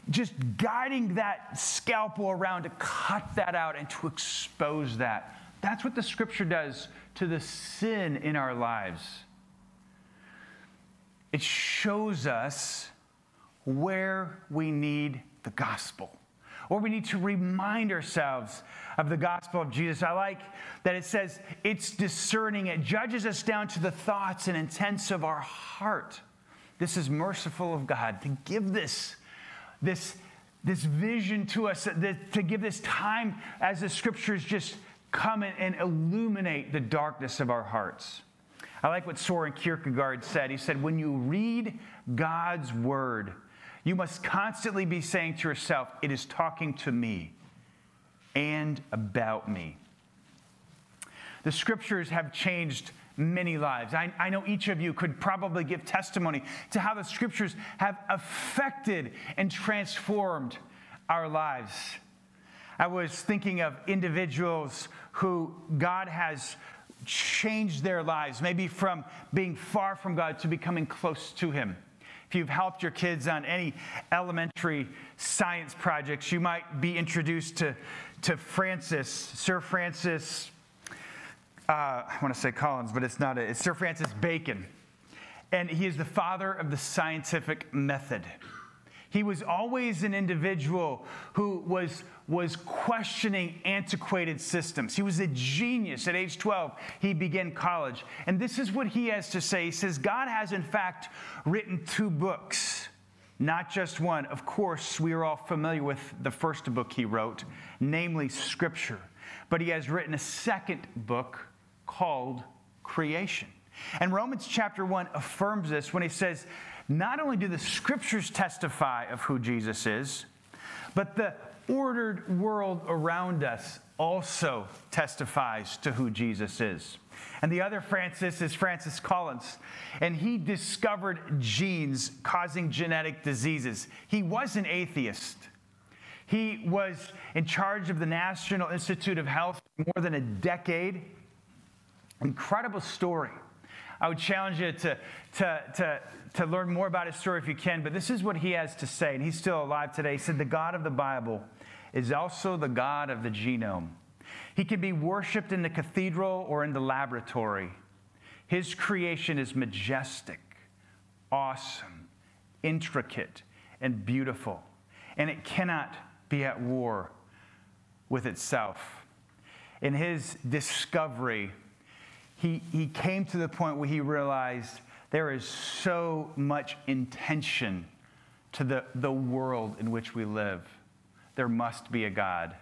just 0.09 0.33
guiding 0.57 1.15
that 1.15 1.57
scalpel 1.57 2.29
around 2.29 2.63
to 2.63 2.69
cut 2.79 3.35
that 3.35 3.55
out 3.55 3.77
and 3.77 3.89
to 3.91 4.07
expose 4.07 4.97
that. 4.97 5.37
That's 5.61 5.83
what 5.83 5.95
the 5.95 6.03
scripture 6.03 6.45
does 6.45 6.87
to 7.15 7.27
the 7.27 7.39
sin 7.39 8.17
in 8.17 8.35
our 8.35 8.53
lives. 8.53 9.01
It 11.31 11.41
shows 11.41 12.27
us 12.27 12.89
where 13.63 14.39
we 14.49 14.71
need 14.71 15.21
the 15.43 15.51
gospel, 15.51 16.17
or 16.69 16.79
we 16.79 16.89
need 16.89 17.05
to 17.05 17.17
remind 17.17 17.91
ourselves 17.91 18.63
of 18.97 19.09
the 19.09 19.17
gospel 19.17 19.61
of 19.61 19.69
Jesus. 19.69 20.03
I 20.03 20.11
like 20.11 20.41
that 20.83 20.95
it 20.95 21.05
says 21.05 21.39
it's 21.63 21.91
discerning, 21.91 22.67
it 22.67 22.83
judges 22.83 23.25
us 23.25 23.43
down 23.43 23.67
to 23.69 23.79
the 23.79 23.91
thoughts 23.91 24.47
and 24.47 24.57
intents 24.57 25.11
of 25.11 25.23
our 25.23 25.39
heart. 25.39 26.19
This 26.79 26.97
is 26.97 27.09
merciful 27.09 27.73
of 27.73 27.85
God 27.85 28.21
to 28.23 28.37
give 28.45 28.73
this 28.73 29.15
this, 29.81 30.15
this 30.63 30.83
vision 30.83 31.45
to 31.47 31.67
us, 31.67 31.87
to 32.33 32.41
give 32.41 32.61
this 32.61 32.79
time 32.81 33.35
as 33.59 33.81
the 33.81 33.89
scriptures 33.89 34.43
just 34.43 34.75
come 35.11 35.43
and 35.43 35.75
illuminate 35.75 36.71
the 36.71 36.79
darkness 36.79 37.39
of 37.39 37.49
our 37.49 37.63
hearts. 37.63 38.21
I 38.83 38.87
like 38.87 39.05
what 39.05 39.19
Soren 39.19 39.53
Kierkegaard 39.53 40.23
said. 40.23 40.49
He 40.49 40.57
said, 40.57 40.81
When 40.81 40.97
you 40.97 41.11
read 41.11 41.77
God's 42.15 42.73
word, 42.73 43.33
you 43.83 43.95
must 43.95 44.23
constantly 44.23 44.85
be 44.85 45.01
saying 45.01 45.35
to 45.37 45.49
yourself, 45.49 45.89
It 46.01 46.11
is 46.11 46.25
talking 46.25 46.73
to 46.75 46.91
me 46.91 47.33
and 48.35 48.81
about 48.91 49.49
me. 49.49 49.77
The 51.43 51.51
scriptures 51.51 52.09
have 52.09 52.31
changed 52.31 52.91
many 53.21 53.57
lives. 53.57 53.93
I, 53.93 54.11
I, 54.19 54.29
know 54.29 54.43
each 54.45 54.67
of 54.67 54.81
you 54.81 54.93
could 54.93 55.19
probably 55.19 55.63
give 55.63 55.85
testimony 55.85 56.43
to 56.71 56.79
how 56.79 56.93
the 56.93 57.03
scriptures 57.03 57.55
have 57.77 57.97
affected 58.09 59.13
and 59.37 59.51
transformed 59.51 60.57
our 61.09 61.27
lives. 61.27 61.71
I 62.79 62.87
was 62.87 63.11
thinking 63.11 63.61
of 63.61 63.75
individuals 63.87 64.89
who 65.13 65.53
God 65.77 66.07
has 66.07 66.55
changed 67.05 67.83
their 67.83 68.03
lives, 68.03 68.41
maybe 68.41 68.67
from 68.67 69.05
being 69.33 69.55
far 69.55 69.95
from 69.95 70.15
God 70.15 70.39
to 70.39 70.47
becoming 70.47 70.85
close 70.85 71.31
to 71.33 71.51
Him. 71.51 71.75
If 72.29 72.35
you've 72.35 72.49
helped 72.49 72.81
your 72.81 72.91
kids 72.91 73.27
on 73.27 73.43
any 73.43 73.73
elementary 74.11 74.87
science 75.17 75.75
projects, 75.77 76.31
you 76.31 76.39
might 76.39 76.79
be 76.79 76.97
introduced 76.97 77.57
to, 77.57 77.75
to 78.21 78.37
Francis, 78.37 79.09
Sir 79.09 79.59
Francis 79.59 80.50
uh, 81.71 82.03
I 82.05 82.17
want 82.21 82.33
to 82.33 82.39
say 82.39 82.51
Collins, 82.51 82.91
but 82.91 83.01
it's 83.01 83.19
not 83.19 83.37
it. 83.37 83.49
It's 83.49 83.61
Sir 83.61 83.73
Francis 83.73 84.11
Bacon. 84.19 84.67
And 85.53 85.69
he 85.69 85.85
is 85.85 85.95
the 85.95 86.05
father 86.05 86.51
of 86.51 86.69
the 86.69 86.75
scientific 86.75 87.73
method. 87.73 88.23
He 89.09 89.23
was 89.23 89.41
always 89.41 90.03
an 90.03 90.13
individual 90.13 91.05
who 91.33 91.63
was, 91.65 92.03
was 92.27 92.57
questioning 92.57 93.61
antiquated 93.63 94.41
systems. 94.41 94.95
He 94.95 95.01
was 95.01 95.19
a 95.19 95.27
genius. 95.27 96.07
At 96.09 96.15
age 96.15 96.37
12, 96.37 96.73
he 96.99 97.13
began 97.13 97.51
college. 97.51 98.05
And 98.25 98.37
this 98.37 98.59
is 98.59 98.71
what 98.71 98.87
he 98.87 99.07
has 99.07 99.29
to 99.29 99.39
say. 99.39 99.65
He 99.65 99.71
says, 99.71 99.97
God 99.97 100.27
has, 100.27 100.51
in 100.51 100.63
fact, 100.63 101.09
written 101.45 101.85
two 101.85 102.09
books, 102.09 102.89
not 103.39 103.71
just 103.71 104.01
one. 104.01 104.25
Of 104.25 104.45
course, 104.45 104.99
we 104.99 105.13
are 105.13 105.23
all 105.23 105.37
familiar 105.37 105.83
with 105.83 106.13
the 106.21 106.31
first 106.31 106.73
book 106.73 106.91
he 106.91 107.05
wrote, 107.05 107.45
namely 107.79 108.27
Scripture. 108.27 108.99
But 109.49 109.61
he 109.61 109.69
has 109.69 109.89
written 109.89 110.13
a 110.13 110.19
second 110.19 110.87
book 110.95 111.47
called 111.97 112.43
creation. 112.83 113.47
And 113.99 114.13
Romans 114.13 114.47
chapter 114.47 114.85
1 114.85 115.09
affirms 115.13 115.69
this 115.69 115.93
when 115.93 116.03
he 116.03 116.09
says, 116.09 116.45
not 116.87 117.19
only 117.19 117.37
do 117.37 117.47
the 117.47 117.59
scriptures 117.59 118.29
testify 118.29 119.05
of 119.05 119.21
who 119.21 119.39
Jesus 119.39 119.85
is, 119.85 120.25
but 120.95 121.15
the 121.15 121.33
ordered 121.67 122.39
world 122.39 122.81
around 122.87 123.43
us 123.43 123.79
also 123.97 124.67
testifies 124.89 125.77
to 125.77 125.91
who 125.91 126.09
Jesus 126.09 126.59
is. 126.61 126.97
And 127.41 127.51
the 127.51 127.61
other 127.61 127.81
Francis 127.81 128.41
is 128.41 128.53
Francis 128.53 128.99
Collins, 128.99 129.57
and 129.99 130.15
he 130.15 130.37
discovered 130.37 131.19
genes 131.39 132.11
causing 132.23 132.71
genetic 132.71 133.23
diseases. 133.23 133.87
He 134.07 134.23
was 134.23 134.55
an 134.55 134.65
atheist. 134.65 135.37
He 136.25 136.63
was 136.65 137.11
in 137.35 137.45
charge 137.45 137.89
of 137.89 137.99
the 137.99 138.05
National 138.05 138.69
Institute 138.69 139.17
of 139.17 139.27
Health 139.27 139.61
for 139.75 139.85
more 139.95 140.03
than 140.03 140.15
a 140.15 140.21
decade. 140.21 141.01
Incredible 142.21 142.81
story. 142.81 143.29
I 143.99 144.09
would 144.09 144.17
challenge 144.17 144.59
you 144.59 144.71
to, 144.71 144.97
to, 145.33 145.61
to, 145.75 145.99
to 146.35 146.45
learn 146.45 146.73
more 146.73 146.87
about 146.87 147.07
his 147.07 147.15
story 147.15 147.39
if 147.39 147.47
you 147.47 147.55
can, 147.55 147.83
but 147.83 147.93
this 147.93 148.09
is 148.09 148.23
what 148.23 148.37
he 148.37 148.51
has 148.51 148.75
to 148.77 148.87
say, 148.87 149.13
and 149.13 149.23
he's 149.23 149.37
still 149.37 149.63
alive 149.63 149.95
today. 149.95 150.13
He 150.13 150.17
said, 150.17 150.37
The 150.37 150.45
God 150.45 150.73
of 150.73 150.83
the 150.83 150.89
Bible 150.89 151.43
is 151.93 152.11
also 152.11 152.57
the 152.57 152.67
God 152.67 153.09
of 153.09 153.21
the 153.21 153.29
genome. 153.29 153.89
He 154.55 154.65
can 154.65 154.81
be 154.81 154.91
worshiped 154.91 155.51
in 155.51 155.61
the 155.61 155.69
cathedral 155.69 156.45
or 156.47 156.63
in 156.63 156.73
the 156.73 156.79
laboratory. 156.79 157.69
His 158.47 158.73
creation 158.73 159.37
is 159.37 159.55
majestic, 159.55 160.39
awesome, 161.31 162.09
intricate, 162.63 163.43
and 163.79 164.05
beautiful, 164.05 164.61
and 165.17 165.29
it 165.29 165.43
cannot 165.43 165.95
be 166.29 166.43
at 166.43 166.61
war 166.61 167.11
with 168.09 168.25
itself. 168.25 168.79
In 169.81 169.93
his 169.93 170.37
discovery, 170.47 171.51
he, 172.41 172.63
he 172.71 172.87
came 172.87 173.25
to 173.25 173.37
the 173.37 173.47
point 173.47 173.77
where 173.77 173.87
he 173.87 174.01
realized 174.01 174.79
there 175.11 175.31
is 175.31 175.45
so 175.45 176.31
much 176.35 176.75
intention 176.87 177.85
to 178.53 178.63
the, 178.63 178.83
the 178.95 179.11
world 179.11 179.75
in 179.79 179.91
which 179.91 180.15
we 180.15 180.25
live. 180.25 180.67
There 181.35 181.47
must 181.47 181.91
be 181.91 182.05
a 182.05 182.09
God. 182.09 182.55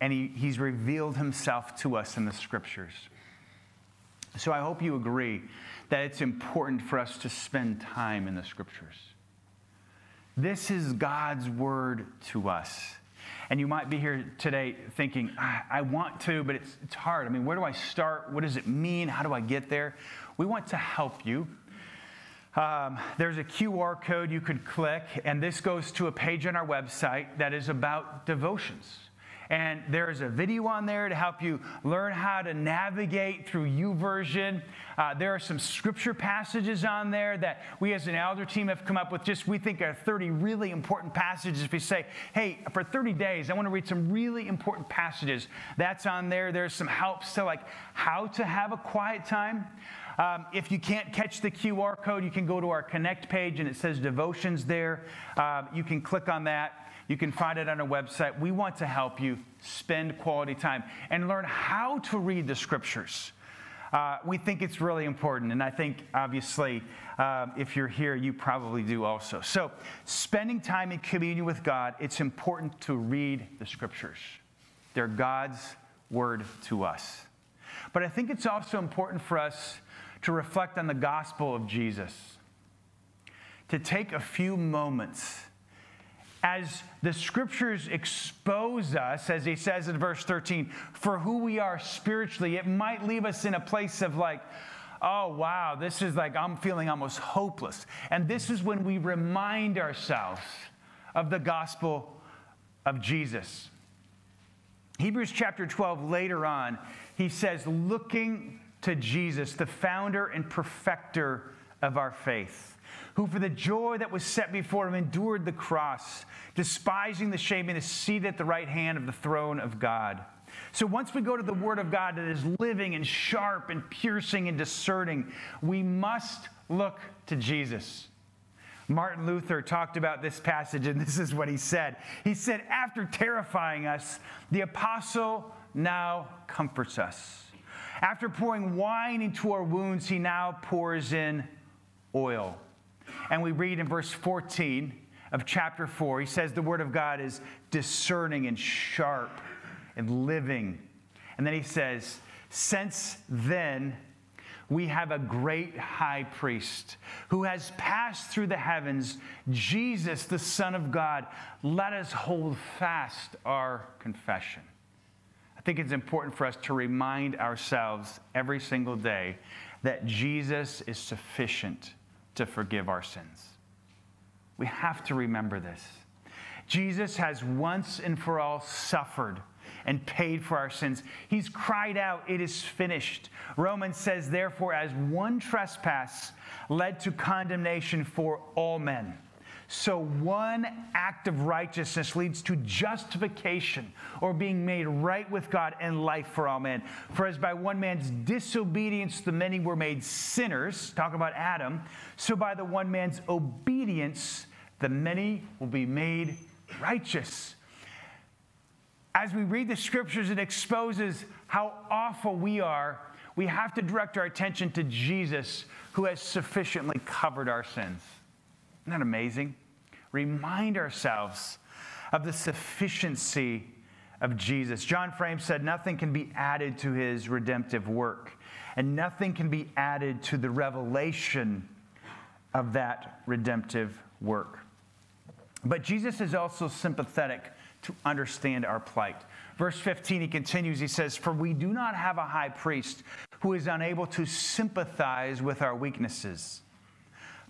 And 0.00 0.12
he, 0.12 0.28
he's 0.36 0.60
revealed 0.60 1.16
himself 1.16 1.80
to 1.80 1.96
us 1.96 2.16
in 2.16 2.24
the 2.24 2.32
scriptures. 2.32 2.92
So 4.36 4.52
I 4.52 4.60
hope 4.60 4.80
you 4.80 4.94
agree 4.94 5.42
that 5.88 6.02
it's 6.02 6.20
important 6.20 6.82
for 6.82 6.98
us 6.98 7.18
to 7.18 7.28
spend 7.28 7.80
time 7.80 8.28
in 8.28 8.36
the 8.36 8.44
scriptures. 8.44 8.96
This 10.36 10.70
is 10.70 10.92
God's 10.92 11.48
word 11.48 12.06
to 12.28 12.48
us. 12.48 12.94
And 13.50 13.60
you 13.60 13.66
might 13.66 13.90
be 13.90 13.98
here 13.98 14.32
today 14.38 14.76
thinking, 14.96 15.30
I 15.70 15.82
want 15.82 16.20
to, 16.22 16.44
but 16.44 16.56
it's, 16.56 16.76
it's 16.82 16.94
hard. 16.94 17.26
I 17.26 17.30
mean, 17.30 17.44
where 17.44 17.56
do 17.56 17.64
I 17.64 17.72
start? 17.72 18.32
What 18.32 18.42
does 18.42 18.56
it 18.56 18.66
mean? 18.66 19.08
How 19.08 19.22
do 19.22 19.32
I 19.32 19.40
get 19.40 19.68
there? 19.68 19.96
We 20.36 20.46
want 20.46 20.68
to 20.68 20.76
help 20.76 21.26
you. 21.26 21.46
Um, 22.56 22.98
there's 23.18 23.36
a 23.36 23.44
QR 23.44 24.00
code 24.00 24.30
you 24.30 24.40
could 24.40 24.64
click, 24.64 25.04
and 25.24 25.42
this 25.42 25.60
goes 25.60 25.90
to 25.92 26.06
a 26.06 26.12
page 26.12 26.46
on 26.46 26.54
our 26.54 26.66
website 26.66 27.38
that 27.38 27.52
is 27.52 27.68
about 27.68 28.26
devotions. 28.26 29.03
And 29.50 29.82
there's 29.88 30.20
a 30.20 30.28
video 30.28 30.66
on 30.66 30.86
there 30.86 31.08
to 31.08 31.14
help 31.14 31.42
you 31.42 31.60
learn 31.82 32.12
how 32.12 32.42
to 32.42 32.54
navigate 32.54 33.48
through 33.48 33.68
YouVersion. 33.68 34.62
Uh, 34.96 35.14
there 35.14 35.34
are 35.34 35.38
some 35.38 35.58
scripture 35.58 36.14
passages 36.14 36.84
on 36.84 37.10
there 37.10 37.36
that 37.38 37.62
we 37.80 37.92
as 37.94 38.06
an 38.06 38.14
elder 38.14 38.44
team 38.44 38.68
have 38.68 38.84
come 38.84 38.96
up 38.96 39.12
with. 39.12 39.22
Just 39.24 39.46
we 39.46 39.58
think 39.58 39.82
are 39.82 39.94
30 39.94 40.30
really 40.30 40.70
important 40.70 41.12
passages. 41.12 41.62
If 41.62 41.72
you 41.72 41.80
say, 41.80 42.06
hey, 42.32 42.60
for 42.72 42.82
30 42.84 43.12
days, 43.12 43.50
I 43.50 43.54
want 43.54 43.66
to 43.66 43.70
read 43.70 43.86
some 43.86 44.10
really 44.10 44.48
important 44.48 44.88
passages, 44.88 45.48
that's 45.76 46.06
on 46.06 46.28
there. 46.28 46.52
There's 46.52 46.74
some 46.74 46.86
helps 46.86 47.34
to 47.34 47.44
like 47.44 47.62
how 47.92 48.26
to 48.28 48.44
have 48.44 48.72
a 48.72 48.76
quiet 48.76 49.24
time. 49.24 49.66
Um, 50.16 50.46
if 50.52 50.70
you 50.70 50.78
can't 50.78 51.12
catch 51.12 51.40
the 51.40 51.50
QR 51.50 52.00
code, 52.00 52.22
you 52.22 52.30
can 52.30 52.46
go 52.46 52.60
to 52.60 52.70
our 52.70 52.82
Connect 52.82 53.28
page 53.28 53.58
and 53.58 53.68
it 53.68 53.76
says 53.76 53.98
devotions 53.98 54.64
there. 54.64 55.04
Uh, 55.36 55.64
you 55.74 55.82
can 55.82 56.00
click 56.00 56.28
on 56.28 56.44
that 56.44 56.83
you 57.08 57.16
can 57.16 57.32
find 57.32 57.58
it 57.58 57.68
on 57.68 57.80
our 57.80 57.86
website. 57.86 58.38
We 58.38 58.50
want 58.50 58.76
to 58.76 58.86
help 58.86 59.20
you 59.20 59.38
spend 59.60 60.18
quality 60.18 60.54
time 60.54 60.84
and 61.10 61.28
learn 61.28 61.44
how 61.44 61.98
to 61.98 62.18
read 62.18 62.46
the 62.46 62.54
scriptures. 62.54 63.32
Uh, 63.92 64.18
we 64.24 64.38
think 64.38 64.60
it's 64.60 64.80
really 64.80 65.04
important, 65.04 65.52
and 65.52 65.62
I 65.62 65.70
think 65.70 65.98
obviously, 66.14 66.82
uh, 67.16 67.46
if 67.56 67.76
you're 67.76 67.86
here, 67.86 68.16
you 68.16 68.32
probably 68.32 68.82
do 68.82 69.04
also. 69.04 69.40
So, 69.40 69.70
spending 70.04 70.60
time 70.60 70.90
in 70.90 70.98
communion 70.98 71.44
with 71.44 71.62
God, 71.62 71.94
it's 72.00 72.20
important 72.20 72.80
to 72.82 72.96
read 72.96 73.46
the 73.60 73.66
scriptures. 73.66 74.18
They're 74.94 75.06
God's 75.06 75.76
word 76.10 76.44
to 76.64 76.82
us. 76.82 77.26
But 77.92 78.02
I 78.02 78.08
think 78.08 78.30
it's 78.30 78.46
also 78.46 78.78
important 78.78 79.22
for 79.22 79.38
us 79.38 79.78
to 80.22 80.32
reflect 80.32 80.76
on 80.76 80.88
the 80.88 80.94
gospel 80.94 81.54
of 81.54 81.66
Jesus, 81.66 82.38
to 83.68 83.78
take 83.78 84.12
a 84.12 84.20
few 84.20 84.56
moments 84.56 85.40
as 86.44 86.82
the 87.02 87.12
scriptures 87.12 87.88
expose 87.90 88.94
us, 88.94 89.30
as 89.30 89.46
he 89.46 89.56
says 89.56 89.88
in 89.88 89.96
verse 89.96 90.22
13, 90.24 90.70
for 90.92 91.18
who 91.18 91.38
we 91.38 91.58
are 91.58 91.78
spiritually, 91.78 92.56
it 92.56 92.66
might 92.66 93.06
leave 93.06 93.24
us 93.24 93.46
in 93.46 93.54
a 93.54 93.60
place 93.60 94.02
of 94.02 94.18
like, 94.18 94.42
oh, 95.00 95.28
wow, 95.28 95.74
this 95.74 96.02
is 96.02 96.14
like, 96.14 96.36
I'm 96.36 96.58
feeling 96.58 96.90
almost 96.90 97.18
hopeless. 97.18 97.86
And 98.10 98.28
this 98.28 98.50
is 98.50 98.62
when 98.62 98.84
we 98.84 98.98
remind 98.98 99.78
ourselves 99.78 100.42
of 101.14 101.30
the 101.30 101.38
gospel 101.38 102.12
of 102.84 103.00
Jesus. 103.00 103.70
Hebrews 104.98 105.32
chapter 105.32 105.66
12, 105.66 106.10
later 106.10 106.44
on, 106.44 106.78
he 107.16 107.30
says, 107.30 107.66
looking 107.66 108.60
to 108.82 108.94
Jesus, 108.94 109.54
the 109.54 109.66
founder 109.66 110.26
and 110.26 110.48
perfecter 110.48 111.54
of 111.80 111.96
our 111.96 112.12
faith 112.12 112.73
who 113.14 113.26
for 113.26 113.38
the 113.38 113.48
joy 113.48 113.98
that 113.98 114.10
was 114.10 114.24
set 114.24 114.52
before 114.52 114.88
him 114.88 114.94
endured 114.94 115.44
the 115.44 115.52
cross, 115.52 116.24
despising 116.54 117.30
the 117.30 117.38
shame, 117.38 117.68
and 117.68 117.78
is 117.78 117.84
seated 117.84 118.26
at 118.26 118.38
the 118.38 118.44
right 118.44 118.68
hand 118.68 118.98
of 118.98 119.06
the 119.06 119.12
throne 119.12 119.60
of 119.60 119.78
God. 119.78 120.24
So 120.72 120.86
once 120.86 121.14
we 121.14 121.20
go 121.20 121.36
to 121.36 121.42
the 121.42 121.54
Word 121.54 121.78
of 121.78 121.90
God 121.90 122.16
that 122.16 122.24
is 122.26 122.44
living 122.58 122.94
and 122.94 123.06
sharp 123.06 123.70
and 123.70 123.88
piercing 123.90 124.48
and 124.48 124.58
discerning, 124.58 125.32
we 125.62 125.82
must 125.82 126.48
look 126.68 127.00
to 127.26 127.36
Jesus. 127.36 128.08
Martin 128.88 129.26
Luther 129.26 129.62
talked 129.62 129.96
about 129.96 130.20
this 130.20 130.40
passage, 130.40 130.86
and 130.86 131.00
this 131.06 131.18
is 131.18 131.34
what 131.34 131.48
he 131.48 131.56
said. 131.56 131.96
He 132.24 132.34
said, 132.34 132.62
After 132.70 133.04
terrifying 133.04 133.86
us, 133.86 134.18
the 134.50 134.62
apostle 134.62 135.54
now 135.74 136.28
comforts 136.46 136.98
us. 136.98 137.44
After 138.00 138.28
pouring 138.28 138.76
wine 138.76 139.22
into 139.22 139.52
our 139.52 139.62
wounds, 139.62 140.08
he 140.08 140.18
now 140.18 140.58
pours 140.62 141.12
in 141.12 141.44
oil. 142.14 142.56
And 143.30 143.42
we 143.42 143.52
read 143.52 143.78
in 143.78 143.88
verse 143.88 144.10
14 144.10 144.92
of 145.32 145.44
chapter 145.44 145.86
4, 145.86 146.20
he 146.20 146.26
says 146.26 146.52
the 146.52 146.62
word 146.62 146.80
of 146.80 146.92
God 146.92 147.20
is 147.20 147.40
discerning 147.70 148.46
and 148.46 148.58
sharp 148.58 149.40
and 149.96 150.26
living. 150.26 150.78
And 151.36 151.46
then 151.46 151.54
he 151.54 151.62
says, 151.62 152.18
Since 152.50 153.18
then, 153.28 153.96
we 154.70 154.86
have 154.86 155.10
a 155.10 155.18
great 155.18 155.76
high 155.76 156.24
priest 156.36 156.96
who 157.28 157.44
has 157.44 157.72
passed 157.76 158.30
through 158.30 158.46
the 158.46 158.56
heavens, 158.56 159.18
Jesus, 159.50 160.24
the 160.24 160.38
Son 160.38 160.74
of 160.74 160.90
God. 160.90 161.26
Let 161.62 161.92
us 161.92 162.12
hold 162.12 162.56
fast 162.78 163.36
our 163.44 163.88
confession. 163.98 164.62
I 165.58 165.60
think 165.60 165.78
it's 165.78 165.92
important 165.92 166.34
for 166.34 166.46
us 166.46 166.56
to 166.62 166.74
remind 166.74 167.36
ourselves 167.36 168.20
every 168.34 168.60
single 168.60 168.96
day 168.96 169.36
that 169.82 170.06
Jesus 170.06 170.80
is 170.82 170.98
sufficient 170.98 171.94
to 172.34 172.46
forgive 172.46 172.88
our 172.88 173.02
sins. 173.02 173.48
We 174.56 174.66
have 174.66 175.04
to 175.04 175.14
remember 175.14 175.60
this. 175.60 175.82
Jesus 176.66 177.16
has 177.16 177.44
once 177.44 178.00
and 178.00 178.18
for 178.18 178.40
all 178.40 178.60
suffered 178.60 179.40
and 179.86 180.04
paid 180.06 180.42
for 180.42 180.56
our 180.56 180.70
sins. 180.70 181.02
He's 181.28 181.48
cried 181.48 181.96
out, 181.96 182.22
It 182.28 182.40
is 182.40 182.62
finished. 182.62 183.28
Romans 183.56 183.96
says, 183.96 184.30
Therefore, 184.30 184.72
as 184.72 184.92
one 184.92 185.40
trespass 185.40 186.32
led 186.68 187.00
to 187.00 187.12
condemnation 187.12 188.04
for 188.04 188.40
all 188.54 188.78
men 188.78 189.18
so 189.74 189.98
one 189.98 190.66
act 190.94 191.26
of 191.26 191.42
righteousness 191.42 192.14
leads 192.14 192.42
to 192.42 192.54
justification 192.56 193.92
or 194.20 194.32
being 194.32 194.64
made 194.64 194.86
right 194.86 195.28
with 195.30 195.50
God 195.50 195.74
and 195.80 196.04
life 196.04 196.28
for 196.28 196.46
all 196.46 196.60
men. 196.60 196.80
For 197.12 197.26
as 197.26 197.36
by 197.36 197.54
one 197.54 197.80
man's 197.80 198.08
disobedience 198.24 199.20
the 199.20 199.32
many 199.32 199.58
were 199.58 199.74
made 199.74 200.04
sinners, 200.04 200.92
talk 200.94 201.12
about 201.12 201.32
Adam, 201.34 201.82
so 202.16 202.36
by 202.36 202.54
the 202.54 202.64
one 202.64 202.88
man's 202.88 203.20
obedience 203.28 204.46
the 204.78 204.88
many 204.88 205.42
will 205.58 205.66
be 205.66 205.86
made 205.86 206.36
righteous. 206.80 207.56
As 209.12 209.34
we 209.34 209.42
read 209.42 209.68
the 209.68 209.76
scriptures, 209.76 210.30
it 210.30 210.38
exposes 210.38 211.24
how 211.48 211.72
awful 211.90 212.36
we 212.36 212.60
are. 212.60 213.00
We 213.34 213.46
have 213.48 213.74
to 213.74 213.82
direct 213.82 214.16
our 214.18 214.24
attention 214.24 214.70
to 214.72 214.84
Jesus, 214.84 215.64
who 215.94 216.04
has 216.04 216.20
sufficiently 216.20 217.00
covered 217.04 217.48
our 217.48 217.64
sins. 217.64 218.02
Isn't 218.82 218.92
that 218.92 219.02
amazing? 219.02 219.56
Remind 220.14 220.78
ourselves 220.78 221.58
of 222.12 222.24
the 222.24 222.32
sufficiency 222.32 223.64
of 224.20 224.36
Jesus. 224.36 224.84
John 224.84 225.10
Frame 225.10 225.40
said, 225.40 225.64
Nothing 225.64 225.96
can 225.96 226.12
be 226.12 226.30
added 226.36 226.78
to 226.78 226.92
his 226.92 227.28
redemptive 227.28 227.88
work, 227.88 228.30
and 228.76 228.94
nothing 228.94 229.32
can 229.32 229.48
be 229.48 229.68
added 229.76 230.22
to 230.22 230.38
the 230.38 230.48
revelation 230.48 231.68
of 232.54 232.72
that 232.74 233.22
redemptive 233.26 234.00
work. 234.20 234.60
But 235.64 235.82
Jesus 235.82 236.20
is 236.20 236.32
also 236.32 236.68
sympathetic 236.68 237.50
to 237.82 237.92
understand 238.04 238.64
our 238.64 238.78
plight. 238.78 239.20
Verse 239.58 239.80
15, 239.80 240.20
he 240.20 240.28
continues, 240.28 240.78
he 240.78 240.86
says, 240.86 241.16
For 241.16 241.32
we 241.32 241.52
do 241.52 241.72
not 241.72 241.96
have 241.96 242.18
a 242.18 242.24
high 242.24 242.50
priest 242.50 243.02
who 243.40 243.54
is 243.54 243.66
unable 243.66 244.06
to 244.06 244.26
sympathize 244.26 245.42
with 245.42 245.60
our 245.60 245.74
weaknesses 245.74 246.60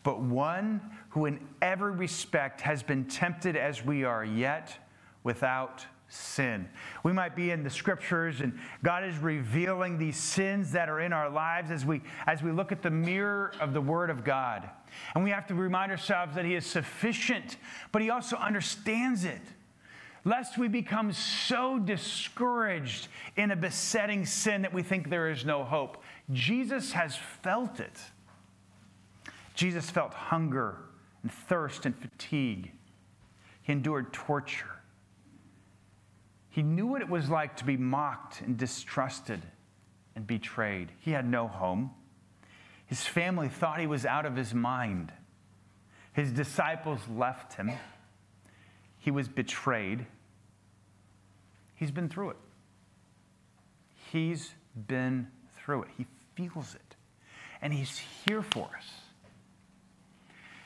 but 0.05 0.21
one 0.21 0.81
who 1.09 1.27
in 1.27 1.41
every 1.61 1.93
respect 1.93 2.61
has 2.61 2.83
been 2.83 3.07
tempted 3.07 3.57
as 3.57 3.85
we 3.85 4.05
are, 4.05 4.25
yet 4.25 4.79
without 5.25 5.85
sin. 6.09 6.69
We 7.03 7.13
might 7.13 7.35
be 7.35 7.51
in 7.51 7.65
the 7.65 7.71
scriptures 7.71 8.41
and 8.41 8.59
God 8.85 9.05
is 9.05 9.19
revealing 9.19 9.99
these 9.99 10.17
sins 10.17 10.71
that 10.73 10.89
are 10.89 11.01
in 11.01 11.13
our 11.13 11.29
lives 11.29 11.71
as 11.71 11.85
we 11.85 12.03
as 12.27 12.43
we 12.43 12.53
look 12.53 12.71
at 12.71 12.83
the 12.83 12.91
mirror 12.91 13.53
of 13.61 13.73
the 13.73 13.81
word 13.81 14.11
of 14.11 14.23
God. 14.23 14.69
And 15.15 15.25
we 15.25 15.31
have 15.31 15.47
to 15.49 15.55
remind 15.55 15.91
ourselves 15.91 16.37
that 16.37 16.45
he 16.45 16.55
is 16.55 16.67
sufficient, 16.67 17.57
but 17.91 18.01
he 18.01 18.11
also 18.11 18.37
understands 18.37 19.25
it. 19.25 19.41
Lest 20.27 20.57
we 20.57 20.69
become 20.69 21.13
so 21.13 21.79
discouraged 21.79 23.09
in 23.37 23.51
a 23.51 23.57
besetting 23.57 24.25
sin 24.25 24.63
that 24.63 24.73
we 24.73 24.83
think 24.83 25.11
there 25.11 25.31
is 25.31 25.45
no 25.45 25.65
hope. 25.65 26.03
Jesus 26.33 26.93
has 26.93 27.17
felt 27.17 27.81
it. 27.81 28.01
Jesus 29.55 29.89
felt 29.89 30.13
hunger 30.13 30.79
and 31.23 31.33
thirst 31.33 31.87
and 31.87 31.97
fatigue. 31.97 32.73
He 33.63 33.73
endured 33.73 34.13
torture. 34.13 34.83
He 36.51 36.63
knew 36.63 36.87
what 36.87 37.01
it 37.01 37.09
was 37.09 37.31
like 37.31 37.57
to 37.57 37.65
be 37.65 37.77
mocked 37.77 38.41
and 38.41 38.57
distrusted 38.57 39.41
and 40.15 40.27
betrayed. 40.27 40.93
He 41.01 41.13
had 41.13 41.29
no 41.29 41.49
home. 41.49 41.93
His 42.87 43.03
family 43.03 43.49
thought 43.49 43.81
he 43.81 43.87
was 43.87 44.05
out 44.05 44.27
of 44.27 44.37
his 44.37 44.53
mind. 44.53 45.13
His 46.13 46.31
disciples 46.31 47.01
left 47.09 47.55
him. 47.55 47.73
He 48.99 49.11
was 49.11 49.29
betrayed. 49.29 50.07
He's 51.75 51.91
been 51.91 52.09
through 52.09 52.31
it. 52.31 52.37
He's 54.13 54.55
been 54.87 55.29
through 55.57 55.83
it. 55.85 55.89
He 55.97 56.07
feels 56.35 56.75
it. 56.75 56.97
And 57.63 57.73
he's 57.73 57.99
here 58.27 58.43
for 58.43 58.69
us 58.77 59.04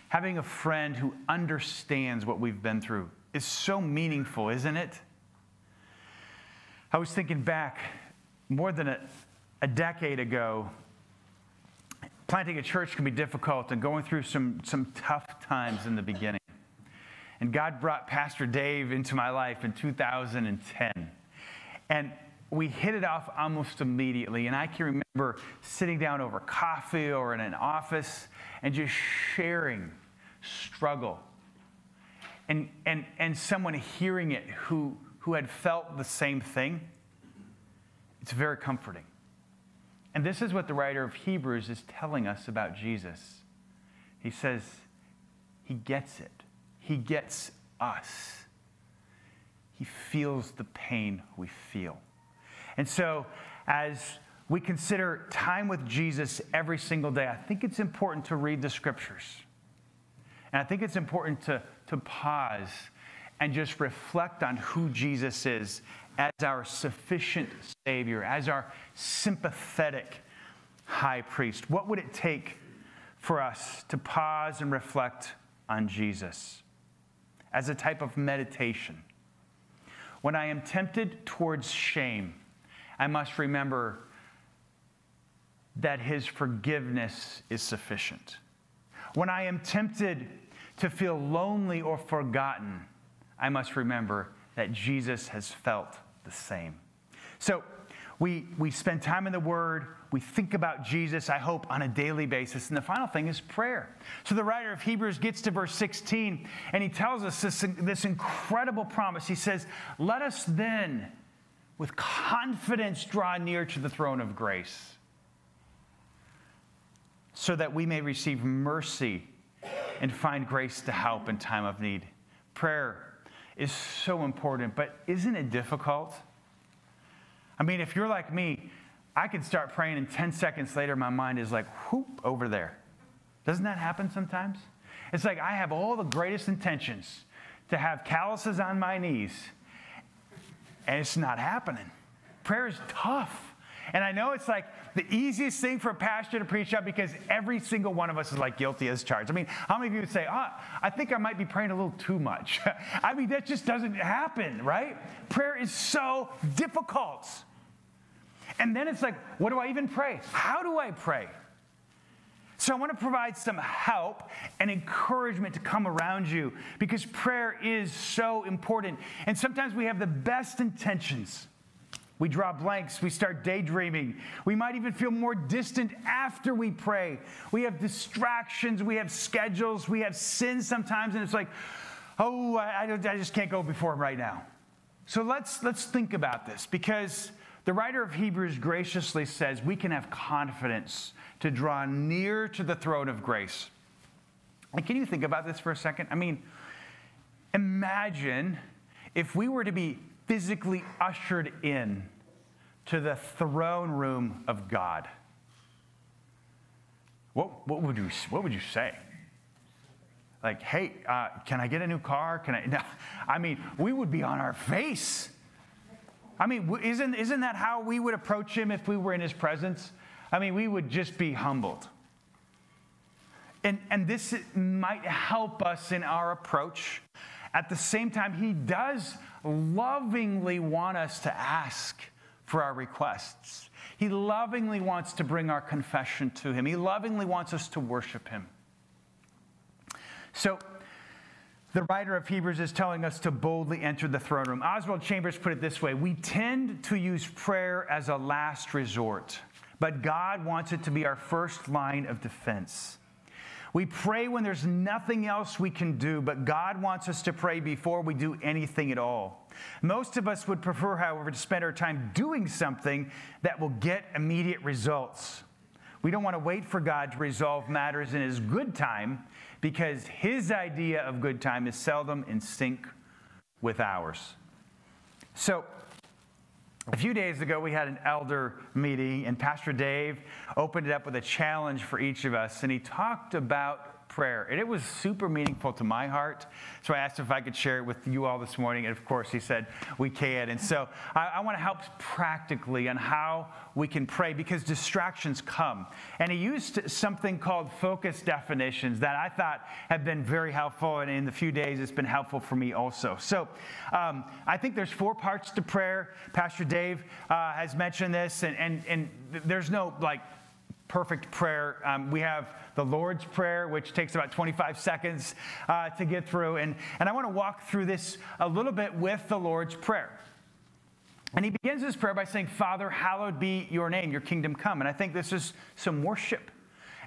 having 0.08 0.38
a 0.38 0.42
friend 0.42 0.96
who 0.96 1.14
understands 1.28 2.24
what 2.24 2.40
we've 2.40 2.62
been 2.62 2.80
through 2.80 3.10
is 3.34 3.44
so 3.44 3.80
meaningful, 3.80 4.48
isn't 4.48 4.76
it? 4.76 4.98
I 6.92 6.98
was 6.98 7.10
thinking 7.10 7.42
back 7.42 7.78
more 8.48 8.72
than 8.72 8.88
a, 8.88 8.98
a 9.60 9.66
decade 9.66 10.18
ago. 10.18 10.70
Planting 12.26 12.58
a 12.58 12.62
church 12.62 12.96
can 12.96 13.04
be 13.04 13.10
difficult 13.10 13.70
and 13.72 13.80
going 13.80 14.04
through 14.04 14.22
some, 14.22 14.60
some 14.64 14.92
tough 14.94 15.44
times 15.46 15.86
in 15.86 15.96
the 15.96 16.02
beginning. 16.02 16.40
And 17.40 17.52
God 17.52 17.80
brought 17.80 18.06
Pastor 18.06 18.46
Dave 18.46 18.90
into 18.90 19.14
my 19.14 19.30
life 19.30 19.64
in 19.64 19.72
2010. 19.72 21.10
And 21.90 22.12
we 22.50 22.68
hit 22.68 22.94
it 22.94 23.04
off 23.04 23.28
almost 23.36 23.80
immediately. 23.80 24.46
And 24.46 24.56
I 24.56 24.66
can 24.66 25.02
remember 25.16 25.36
sitting 25.60 25.98
down 25.98 26.20
over 26.20 26.40
coffee 26.40 27.12
or 27.12 27.34
in 27.34 27.40
an 27.40 27.54
office 27.54 28.28
and 28.62 28.74
just 28.74 28.92
sharing 29.34 29.90
struggle. 30.48 31.18
And, 32.48 32.68
and, 32.87 33.04
and 33.18 33.37
someone 33.37 33.74
hearing 33.74 34.32
it 34.32 34.44
who, 34.44 34.96
who 35.20 35.34
had 35.34 35.50
felt 35.50 35.96
the 35.96 36.04
same 36.04 36.40
thing, 36.40 36.80
it's 38.22 38.32
very 38.32 38.56
comforting. 38.56 39.04
And 40.14 40.24
this 40.24 40.42
is 40.42 40.52
what 40.52 40.66
the 40.66 40.74
writer 40.74 41.04
of 41.04 41.14
Hebrews 41.14 41.68
is 41.68 41.82
telling 41.87 42.26
us 42.26 42.48
about 42.48 42.74
Jesus. 42.74 43.42
He 44.20 44.30
says, 44.30 44.62
He 45.64 45.74
gets 45.74 46.20
it, 46.20 46.42
He 46.78 46.96
gets 46.96 47.50
us. 47.80 48.34
He 49.74 49.84
feels 49.84 50.50
the 50.52 50.64
pain 50.64 51.22
we 51.37 51.46
feel. 51.72 51.98
And 52.76 52.88
so, 52.88 53.26
as 53.68 54.18
we 54.48 54.61
consider 54.61 55.26
time 55.30 55.68
with 55.68 55.87
Jesus 55.87 56.40
every 56.52 56.78
single 56.78 57.12
day, 57.12 57.28
I 57.28 57.37
think 57.37 57.62
it's 57.62 57.78
important 57.78 58.24
to 58.26 58.37
read 58.37 58.61
the 58.61 58.70
scriptures. 58.70 59.22
And 60.52 60.61
I 60.61 60.64
think 60.64 60.82
it's 60.82 60.96
important 60.96 61.40
to, 61.42 61.62
to 61.88 61.96
pause 61.98 62.70
and 63.40 63.52
just 63.52 63.80
reflect 63.80 64.42
on 64.42 64.56
who 64.56 64.88
Jesus 64.90 65.46
is 65.46 65.82
as 66.18 66.32
our 66.42 66.64
sufficient 66.64 67.48
Savior, 67.87 68.24
as 68.24 68.48
our 68.48 68.72
sympathetic 68.94 70.22
high 70.84 71.22
priest. 71.22 71.70
What 71.70 71.88
would 71.88 71.98
it 71.98 72.12
take 72.12 72.56
for 73.18 73.40
us 73.40 73.84
to 73.88 73.98
pause 73.98 74.61
and 74.61 74.72
reflect 74.72 75.32
on 75.68 75.87
Jesus 75.87 76.62
as 77.52 77.68
a 77.68 77.74
type 77.74 78.02
of 78.02 78.16
meditation? 78.16 79.02
When 80.22 80.34
I 80.34 80.46
am 80.46 80.62
tempted 80.62 81.24
towards 81.26 81.70
shame, 81.70 82.34
I 82.98 83.06
must 83.06 83.38
remember 83.38 84.00
that 85.76 86.00
his 86.00 86.26
forgiveness 86.26 87.42
is 87.50 87.62
sufficient. 87.62 88.38
When 89.14 89.28
I 89.28 89.44
am 89.44 89.60
tempted 89.60 90.28
to 90.78 90.90
feel 90.90 91.18
lonely 91.18 91.80
or 91.80 91.98
forgotten, 91.98 92.80
I 93.38 93.48
must 93.48 93.76
remember 93.76 94.28
that 94.56 94.72
Jesus 94.72 95.28
has 95.28 95.48
felt 95.48 95.96
the 96.24 96.30
same. 96.30 96.78
So 97.38 97.62
we, 98.18 98.46
we 98.58 98.70
spend 98.70 99.02
time 99.02 99.26
in 99.26 99.32
the 99.32 99.40
Word, 99.40 99.86
we 100.10 100.20
think 100.20 100.54
about 100.54 100.84
Jesus, 100.84 101.28
I 101.28 101.38
hope, 101.38 101.70
on 101.70 101.82
a 101.82 101.88
daily 101.88 102.26
basis. 102.26 102.68
And 102.68 102.76
the 102.76 102.82
final 102.82 103.06
thing 103.06 103.28
is 103.28 103.40
prayer. 103.40 103.94
So 104.24 104.34
the 104.34 104.42
writer 104.42 104.72
of 104.72 104.82
Hebrews 104.82 105.18
gets 105.18 105.42
to 105.42 105.50
verse 105.50 105.74
16 105.74 106.48
and 106.72 106.82
he 106.82 106.88
tells 106.88 107.22
us 107.22 107.40
this, 107.40 107.64
this 107.78 108.04
incredible 108.04 108.84
promise. 108.84 109.26
He 109.26 109.34
says, 109.34 109.66
Let 109.98 110.22
us 110.22 110.44
then, 110.44 111.12
with 111.76 111.94
confidence, 111.94 113.04
draw 113.04 113.36
near 113.36 113.64
to 113.66 113.78
the 113.78 113.88
throne 113.88 114.20
of 114.20 114.34
grace 114.34 114.97
so 117.40 117.55
that 117.55 117.72
we 117.72 117.87
may 117.87 118.01
receive 118.01 118.42
mercy 118.42 119.22
and 120.01 120.12
find 120.12 120.44
grace 120.44 120.81
to 120.81 120.90
help 120.90 121.29
in 121.29 121.38
time 121.38 121.64
of 121.64 121.79
need. 121.79 122.05
Prayer 122.53 123.14
is 123.57 123.70
so 123.70 124.24
important, 124.24 124.74
but 124.74 124.96
isn't 125.07 125.37
it 125.37 125.48
difficult? 125.48 126.12
I 127.57 127.62
mean, 127.62 127.81
if 127.81 127.94
you're 127.94 128.09
like 128.09 128.35
me, 128.35 128.70
I 129.14 129.29
can 129.29 129.44
start 129.44 129.72
praying, 129.72 129.98
and 129.98 130.11
10 130.11 130.33
seconds 130.33 130.74
later, 130.74 130.96
my 130.96 131.11
mind 131.11 131.38
is 131.38 131.53
like, 131.53 131.68
whoop, 131.92 132.20
over 132.24 132.48
there. 132.48 132.77
Doesn't 133.46 133.62
that 133.62 133.79
happen 133.79 134.11
sometimes? 134.11 134.59
It's 135.12 135.24
like 135.24 135.38
I 135.38 135.53
have 135.53 135.70
all 135.70 135.94
the 135.94 136.03
greatest 136.03 136.48
intentions 136.48 137.20
to 137.70 137.77
have 137.77 138.03
calluses 138.03 138.59
on 138.59 138.81
my 138.81 138.98
knees, 138.98 139.33
and 140.88 140.98
it's 140.98 141.16
not 141.16 141.38
happening. 141.38 141.88
Prayer 142.42 142.66
is 142.66 142.81
tough. 142.88 143.47
And 143.92 144.05
I 144.05 144.12
know 144.12 144.33
it's 144.33 144.48
like 144.48 144.66
the 144.94 145.07
easiest 145.14 145.61
thing 145.61 145.79
for 145.79 145.90
a 145.90 145.94
pastor 145.94 146.38
to 146.38 146.44
preach 146.44 146.74
up 146.74 146.85
because 146.85 147.11
every 147.31 147.61
single 147.61 147.94
one 147.94 148.11
of 148.11 148.18
us 148.18 148.33
is 148.33 148.38
like 148.38 148.57
guilty 148.57 148.88
as 148.88 149.03
charged. 149.03 149.31
I 149.31 149.35
mean, 149.35 149.46
how 149.46 149.79
many 149.79 149.88
of 149.88 149.94
you 149.94 150.01
would 150.01 150.11
say, 150.11 150.27
oh, 150.31 150.48
I 150.83 150.90
think 150.90 151.12
I 151.12 151.18
might 151.18 151.38
be 151.38 151.44
praying 151.44 151.70
a 151.70 151.74
little 151.74 151.94
too 151.98 152.18
much? 152.18 152.61
I 153.03 153.14
mean, 153.14 153.29
that 153.31 153.46
just 153.46 153.64
doesn't 153.64 153.94
happen, 153.94 154.64
right? 154.64 154.96
Prayer 155.29 155.57
is 155.57 155.72
so 155.72 156.29
difficult. 156.57 157.27
And 158.59 158.74
then 158.74 158.88
it's 158.88 159.03
like, 159.03 159.14
what 159.38 159.51
do 159.51 159.59
I 159.59 159.68
even 159.68 159.88
pray? 159.88 160.20
How 160.33 160.62
do 160.62 160.79
I 160.79 160.90
pray? 160.90 161.29
So, 162.61 162.74
I 162.74 162.77
want 162.77 162.90
to 162.90 162.98
provide 162.98 163.37
some 163.37 163.57
help 163.57 164.24
and 164.59 164.68
encouragement 164.68 165.55
to 165.55 165.61
come 165.61 165.87
around 165.87 166.27
you 166.27 166.53
because 166.81 167.07
prayer 167.07 167.57
is 167.62 167.92
so 167.92 168.42
important. 168.42 168.98
And 169.27 169.38
sometimes 169.38 169.74
we 169.74 169.85
have 169.85 170.01
the 170.01 170.09
best 170.09 170.59
intentions 170.59 171.46
we 172.18 172.28
draw 172.28 172.52
blanks. 172.52 173.00
We 173.00 173.11
start 173.11 173.44
daydreaming. 173.44 174.16
We 174.44 174.54
might 174.54 174.74
even 174.74 174.92
feel 174.92 175.11
more 175.11 175.35
distant 175.35 175.92
after 176.04 176.52
we 176.52 176.70
pray. 176.70 177.18
We 177.52 177.62
have 177.62 177.78
distractions. 177.78 178.83
We 178.83 178.96
have 178.96 179.11
schedules. 179.11 179.88
We 179.88 180.00
have 180.00 180.16
sins 180.16 180.66
sometimes, 180.66 181.14
and 181.14 181.22
it's 181.22 181.35
like, 181.35 181.48
oh, 182.18 182.57
I, 182.57 182.92
I 182.92 183.16
just 183.16 183.35
can't 183.35 183.50
go 183.50 183.62
before 183.62 183.92
him 183.92 184.00
right 184.00 184.18
now. 184.18 184.42
So 185.07 185.22
let's, 185.22 185.62
let's 185.62 185.85
think 185.85 186.12
about 186.12 186.44
this 186.46 186.66
because 186.66 187.31
the 187.64 187.72
writer 187.72 188.02
of 188.02 188.12
Hebrews 188.12 188.59
graciously 188.59 189.24
says 189.24 189.62
we 189.62 189.76
can 189.76 189.90
have 189.90 190.11
confidence 190.11 191.12
to 191.40 191.50
draw 191.50 191.87
near 191.87 192.48
to 192.48 192.62
the 192.64 192.74
throne 192.74 193.09
of 193.09 193.22
grace. 193.22 193.70
And 194.74 194.85
can 194.85 194.96
you 194.96 195.07
think 195.07 195.22
about 195.22 195.46
this 195.46 195.59
for 195.59 195.70
a 195.70 195.76
second? 195.76 196.09
I 196.11 196.14
mean, 196.14 196.42
imagine 197.54 198.59
if 199.14 199.35
we 199.35 199.48
were 199.48 199.64
to 199.64 199.72
be 199.72 199.98
physically 200.28 200.84
ushered 201.00 201.52
in 201.64 202.04
to 202.86 203.00
the 203.00 203.16
throne 203.16 203.90
room 203.90 204.44
of 204.46 204.68
God, 204.68 205.08
what, 207.32 207.66
what, 207.66 207.82
would, 207.82 207.96
you, 207.96 208.08
what 208.30 208.42
would 208.42 208.52
you 208.52 208.60
say? 208.60 208.94
Like, 210.42 210.62
hey, 210.62 210.92
uh, 211.08 211.28
can 211.46 211.60
I 211.60 211.66
get 211.66 211.82
a 211.82 211.86
new 211.86 211.98
car? 211.98 212.38
Can 212.38 212.54
I? 212.54 212.64
No. 212.66 212.80
I 213.26 213.38
mean, 213.38 213.58
we 213.78 213.92
would 213.92 214.10
be 214.10 214.22
on 214.22 214.38
our 214.38 214.52
face. 214.52 215.28
I 216.38 216.46
mean, 216.46 216.70
isn't, 216.82 217.14
isn't 217.14 217.40
that 217.40 217.56
how 217.56 217.82
we 217.82 217.98
would 217.98 218.14
approach 218.14 218.56
him 218.56 218.70
if 218.70 218.86
we 218.86 218.96
were 218.96 219.12
in 219.12 219.20
his 219.20 219.32
presence? 219.32 219.92
I 220.30 220.38
mean, 220.38 220.54
we 220.54 220.68
would 220.68 220.88
just 220.88 221.18
be 221.18 221.32
humbled. 221.32 221.88
And, 223.64 223.78
and 223.90 224.06
this 224.06 224.34
might 224.54 225.04
help 225.04 225.62
us 225.62 225.90
in 225.90 226.02
our 226.04 226.30
approach. 226.30 227.02
At 227.54 227.68
the 227.68 227.76
same 227.76 228.11
time, 228.11 228.34
he 228.34 228.52
does 228.52 229.14
lovingly 229.44 230.58
want 230.58 230.96
us 230.96 231.20
to 231.20 231.34
ask 231.34 232.00
for 232.44 232.62
our 232.62 232.74
requests. 232.74 233.70
He 233.96 234.08
lovingly 234.08 234.80
wants 234.80 235.12
to 235.14 235.24
bring 235.24 235.50
our 235.50 235.61
confession 235.61 236.30
to 236.30 236.52
him. 236.52 236.66
He 236.66 236.76
lovingly 236.76 237.26
wants 237.26 237.52
us 237.52 237.68
to 237.68 237.80
worship 237.80 238.28
him. 238.28 238.46
So, 240.32 240.58
the 241.74 241.82
writer 241.84 242.16
of 242.16 242.26
Hebrews 242.26 242.61
is 242.61 242.72
telling 242.72 243.04
us 243.04 243.18
to 243.20 243.30
boldly 243.30 243.82
enter 243.82 244.08
the 244.08 244.18
throne 244.18 244.46
room. 244.46 244.62
Oswald 244.62 245.02
Chambers 245.02 245.37
put 245.37 245.52
it 245.52 245.61
this 245.61 245.82
way 245.82 245.94
We 245.94 246.14
tend 246.14 246.82
to 246.84 246.96
use 246.96 247.26
prayer 247.26 247.87
as 247.90 248.08
a 248.08 248.16
last 248.16 248.72
resort, 248.72 249.38
but 249.78 250.00
God 250.02 250.44
wants 250.44 250.72
it 250.72 250.82
to 250.84 250.90
be 250.90 251.04
our 251.04 251.16
first 251.16 251.68
line 251.68 252.06
of 252.06 252.20
defense. 252.20 252.98
We 253.72 253.87
pray 253.87 254.28
when 254.28 254.42
there's 254.44 254.64
nothing 254.64 255.26
else 255.26 255.61
we 255.61 255.70
can 255.70 255.98
do, 255.98 256.20
but 256.20 256.44
God 256.44 256.81
wants 256.81 257.09
us 257.09 257.22
to 257.22 257.33
pray 257.33 257.61
before 257.61 258.00
we 258.00 258.14
do 258.14 258.37
anything 258.42 258.90
at 258.92 258.98
all. 258.98 259.48
Most 259.83 260.16
of 260.16 260.26
us 260.26 260.48
would 260.48 260.62
prefer, 260.62 260.96
however, 260.96 261.31
to 261.31 261.38
spend 261.38 261.64
our 261.64 261.72
time 261.72 262.11
doing 262.14 262.48
something 262.48 263.11
that 263.42 263.61
will 263.61 263.68
get 263.68 264.04
immediate 264.14 264.62
results. 264.62 265.42
We 266.02 266.11
don't 266.11 266.22
want 266.22 266.35
to 266.35 266.40
wait 266.40 266.64
for 266.64 266.81
God 266.81 267.12
to 267.12 267.18
resolve 267.18 267.68
matters 267.68 268.14
in 268.14 268.22
His 268.22 268.40
good 268.40 268.74
time 268.74 269.24
because 269.61 270.07
His 270.07 270.50
idea 270.50 271.02
of 271.02 271.20
good 271.20 271.40
time 271.40 271.66
is 271.66 271.74
seldom 271.74 272.24
in 272.28 272.40
sync 272.40 272.87
with 273.61 273.81
ours. 273.81 274.35
So, 275.35 275.64
a 276.92 276.96
few 276.96 277.12
days 277.12 277.40
ago, 277.40 277.61
we 277.61 277.70
had 277.70 277.87
an 277.87 277.98
elder 278.05 278.55
meeting, 278.74 279.27
and 279.27 279.38
Pastor 279.38 279.72
Dave 279.72 280.20
opened 280.57 280.87
it 280.87 280.92
up 280.92 281.05
with 281.05 281.16
a 281.16 281.20
challenge 281.20 281.83
for 281.83 282.01
each 282.01 282.24
of 282.24 282.33
us, 282.33 282.62
and 282.62 282.72
he 282.72 282.79
talked 282.79 283.35
about 283.35 283.97
prayer. 284.18 284.48
And 284.50 284.59
it 284.59 284.66
was 284.66 284.83
super 284.83 285.28
meaningful 285.28 285.72
to 285.74 285.85
my 285.85 286.09
heart. 286.09 286.44
So 286.83 286.92
I 286.92 286.98
asked 286.98 287.20
if 287.20 287.31
I 287.31 287.40
could 287.40 287.54
share 287.54 287.78
it 287.78 287.87
with 287.87 288.04
you 288.04 288.24
all 288.24 288.40
this 288.40 288.59
morning. 288.59 288.85
And 288.85 288.90
of 288.90 289.04
course, 289.04 289.31
he 289.31 289.38
said, 289.38 289.68
we 289.96 290.11
can. 290.11 290.48
And 290.48 290.61
so 290.61 290.88
I, 291.14 291.35
I 291.37 291.40
want 291.42 291.57
to 291.57 291.62
help 291.62 291.78
practically 292.00 292.88
on 292.88 292.96
how 292.96 293.46
we 293.76 293.87
can 293.87 294.07
pray 294.07 294.33
because 294.33 294.64
distractions 294.64 295.40
come. 295.40 295.87
And 296.18 296.33
he 296.33 296.37
used 296.37 296.90
something 296.90 297.38
called 297.38 297.70
focus 297.81 298.20
definitions 298.20 298.98
that 298.98 299.14
I 299.14 299.28
thought 299.28 299.61
have 299.88 300.04
been 300.04 300.24
very 300.24 300.50
helpful. 300.50 300.98
And 300.98 301.09
in 301.09 301.24
the 301.24 301.31
few 301.31 301.52
days, 301.52 301.78
it's 301.78 301.92
been 301.92 302.04
helpful 302.04 302.40
for 302.40 302.57
me 302.57 302.72
also. 302.72 303.16
So 303.20 303.46
um, 303.92 304.24
I 304.48 304.57
think 304.57 304.74
there's 304.74 304.90
four 304.90 305.14
parts 305.14 305.52
to 305.52 305.62
prayer. 305.62 306.14
Pastor 306.33 306.64
Dave 306.64 307.04
uh, 307.31 307.52
has 307.52 307.76
mentioned 307.76 308.12
this, 308.12 308.42
and, 308.42 308.57
and, 308.57 308.83
and 308.88 309.11
there's 309.44 309.70
no 309.70 309.94
like 310.00 310.22
perfect 310.88 311.31
prayer. 311.31 311.77
Um, 311.85 312.11
we 312.11 312.20
have 312.20 312.48
the 312.74 312.85
Lord's 312.85 313.24
Prayer, 313.24 313.68
which 313.68 313.92
takes 313.92 314.14
about 314.14 314.33
25 314.33 314.79
seconds 314.79 315.35
uh, 315.68 315.90
to 315.90 316.05
get 316.05 316.29
through. 316.29 316.57
And, 316.57 316.74
and 316.98 317.09
I 317.09 317.12
want 317.12 317.27
to 317.27 317.33
walk 317.33 317.68
through 317.68 317.87
this 317.87 318.18
a 318.40 318.48
little 318.48 318.72
bit 318.72 318.94
with 318.94 319.29
the 319.29 319.38
Lord's 319.38 319.74
Prayer. 319.74 320.18
And 321.35 321.44
he 321.44 321.51
begins 321.51 321.83
his 321.83 321.94
prayer 321.94 322.14
by 322.14 322.24
saying, 322.24 322.46
Father, 322.46 322.88
hallowed 322.88 323.38
be 323.38 323.68
your 323.70 323.90
name, 323.90 324.11
your 324.11 324.22
kingdom 324.22 324.55
come. 324.55 324.81
And 324.81 324.88
I 324.88 324.92
think 324.92 325.12
this 325.12 325.33
is 325.33 325.53
some 325.77 326.03
worship. 326.03 326.51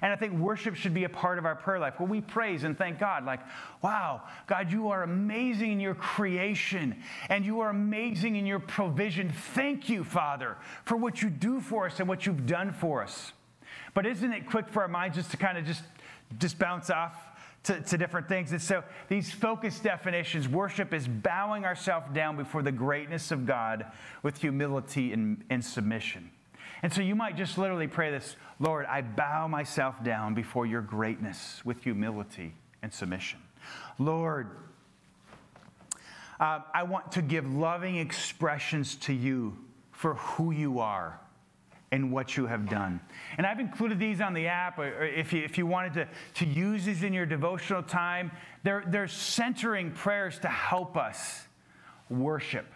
And 0.00 0.12
I 0.12 0.16
think 0.16 0.32
worship 0.34 0.74
should 0.74 0.94
be 0.94 1.04
a 1.04 1.08
part 1.08 1.38
of 1.38 1.44
our 1.44 1.54
prayer 1.54 1.78
life 1.78 1.98
where 1.98 2.08
we 2.08 2.20
praise 2.20 2.64
and 2.64 2.76
thank 2.76 2.98
God, 2.98 3.24
like, 3.24 3.40
wow, 3.82 4.22
God, 4.48 4.70
you 4.70 4.88
are 4.88 5.04
amazing 5.04 5.72
in 5.72 5.80
your 5.80 5.94
creation 5.94 7.02
and 7.28 7.46
you 7.46 7.60
are 7.60 7.70
amazing 7.70 8.34
in 8.34 8.44
your 8.44 8.58
provision. 8.58 9.30
Thank 9.30 9.88
you, 9.88 10.02
Father, 10.02 10.56
for 10.84 10.96
what 10.96 11.22
you 11.22 11.30
do 11.30 11.60
for 11.60 11.86
us 11.86 12.00
and 12.00 12.08
what 12.08 12.26
you've 12.26 12.46
done 12.46 12.72
for 12.72 13.02
us. 13.02 13.32
But 13.94 14.06
isn't 14.06 14.32
it 14.32 14.48
quick 14.48 14.68
for 14.68 14.82
our 14.82 14.88
minds 14.88 15.16
just 15.16 15.30
to 15.32 15.36
kind 15.36 15.58
of 15.58 15.64
just, 15.64 15.82
just 16.38 16.58
bounce 16.58 16.90
off 16.90 17.14
to, 17.64 17.80
to, 17.80 17.98
different 17.98 18.28
things. 18.28 18.52
And 18.52 18.60
so 18.60 18.82
these 19.08 19.30
focus 19.30 19.78
definitions 19.78 20.48
worship 20.48 20.92
is 20.92 21.06
bowing 21.06 21.64
ourselves 21.64 22.06
down 22.12 22.36
before 22.36 22.62
the 22.62 22.72
greatness 22.72 23.30
of 23.30 23.46
God 23.46 23.86
with 24.22 24.38
humility 24.38 25.12
and, 25.12 25.44
and 25.48 25.64
submission. 25.64 26.30
And 26.82 26.92
so 26.92 27.00
you 27.00 27.14
might 27.14 27.36
just 27.36 27.58
literally 27.58 27.86
pray 27.86 28.10
this 28.10 28.36
Lord, 28.58 28.86
I 28.86 29.02
bow 29.02 29.46
myself 29.48 30.02
down 30.02 30.34
before 30.34 30.66
your 30.66 30.82
greatness 30.82 31.60
with 31.64 31.82
humility 31.82 32.54
and 32.82 32.92
submission. 32.92 33.38
Lord, 33.98 34.50
uh, 36.40 36.60
I 36.74 36.82
want 36.82 37.12
to 37.12 37.22
give 37.22 37.52
loving 37.52 37.96
expressions 37.96 38.96
to 38.96 39.12
you 39.12 39.56
for 39.92 40.14
who 40.14 40.50
you 40.50 40.80
are 40.80 41.20
and 41.92 42.10
what 42.10 42.36
you 42.36 42.46
have 42.46 42.68
done. 42.68 43.00
And 43.36 43.46
I've 43.46 43.60
included 43.60 43.98
these 43.98 44.20
on 44.20 44.32
the 44.32 44.48
app, 44.48 44.78
if 44.80 45.32
you, 45.32 45.44
if 45.44 45.58
you 45.58 45.66
wanted 45.66 45.92
to, 45.92 46.08
to 46.36 46.46
use 46.46 46.86
these 46.86 47.02
in 47.02 47.12
your 47.12 47.26
devotional 47.26 47.82
time, 47.82 48.32
they're, 48.64 48.82
they're 48.88 49.06
centering 49.06 49.92
prayers 49.92 50.38
to 50.40 50.48
help 50.48 50.96
us 50.96 51.42
worship. 52.08 52.66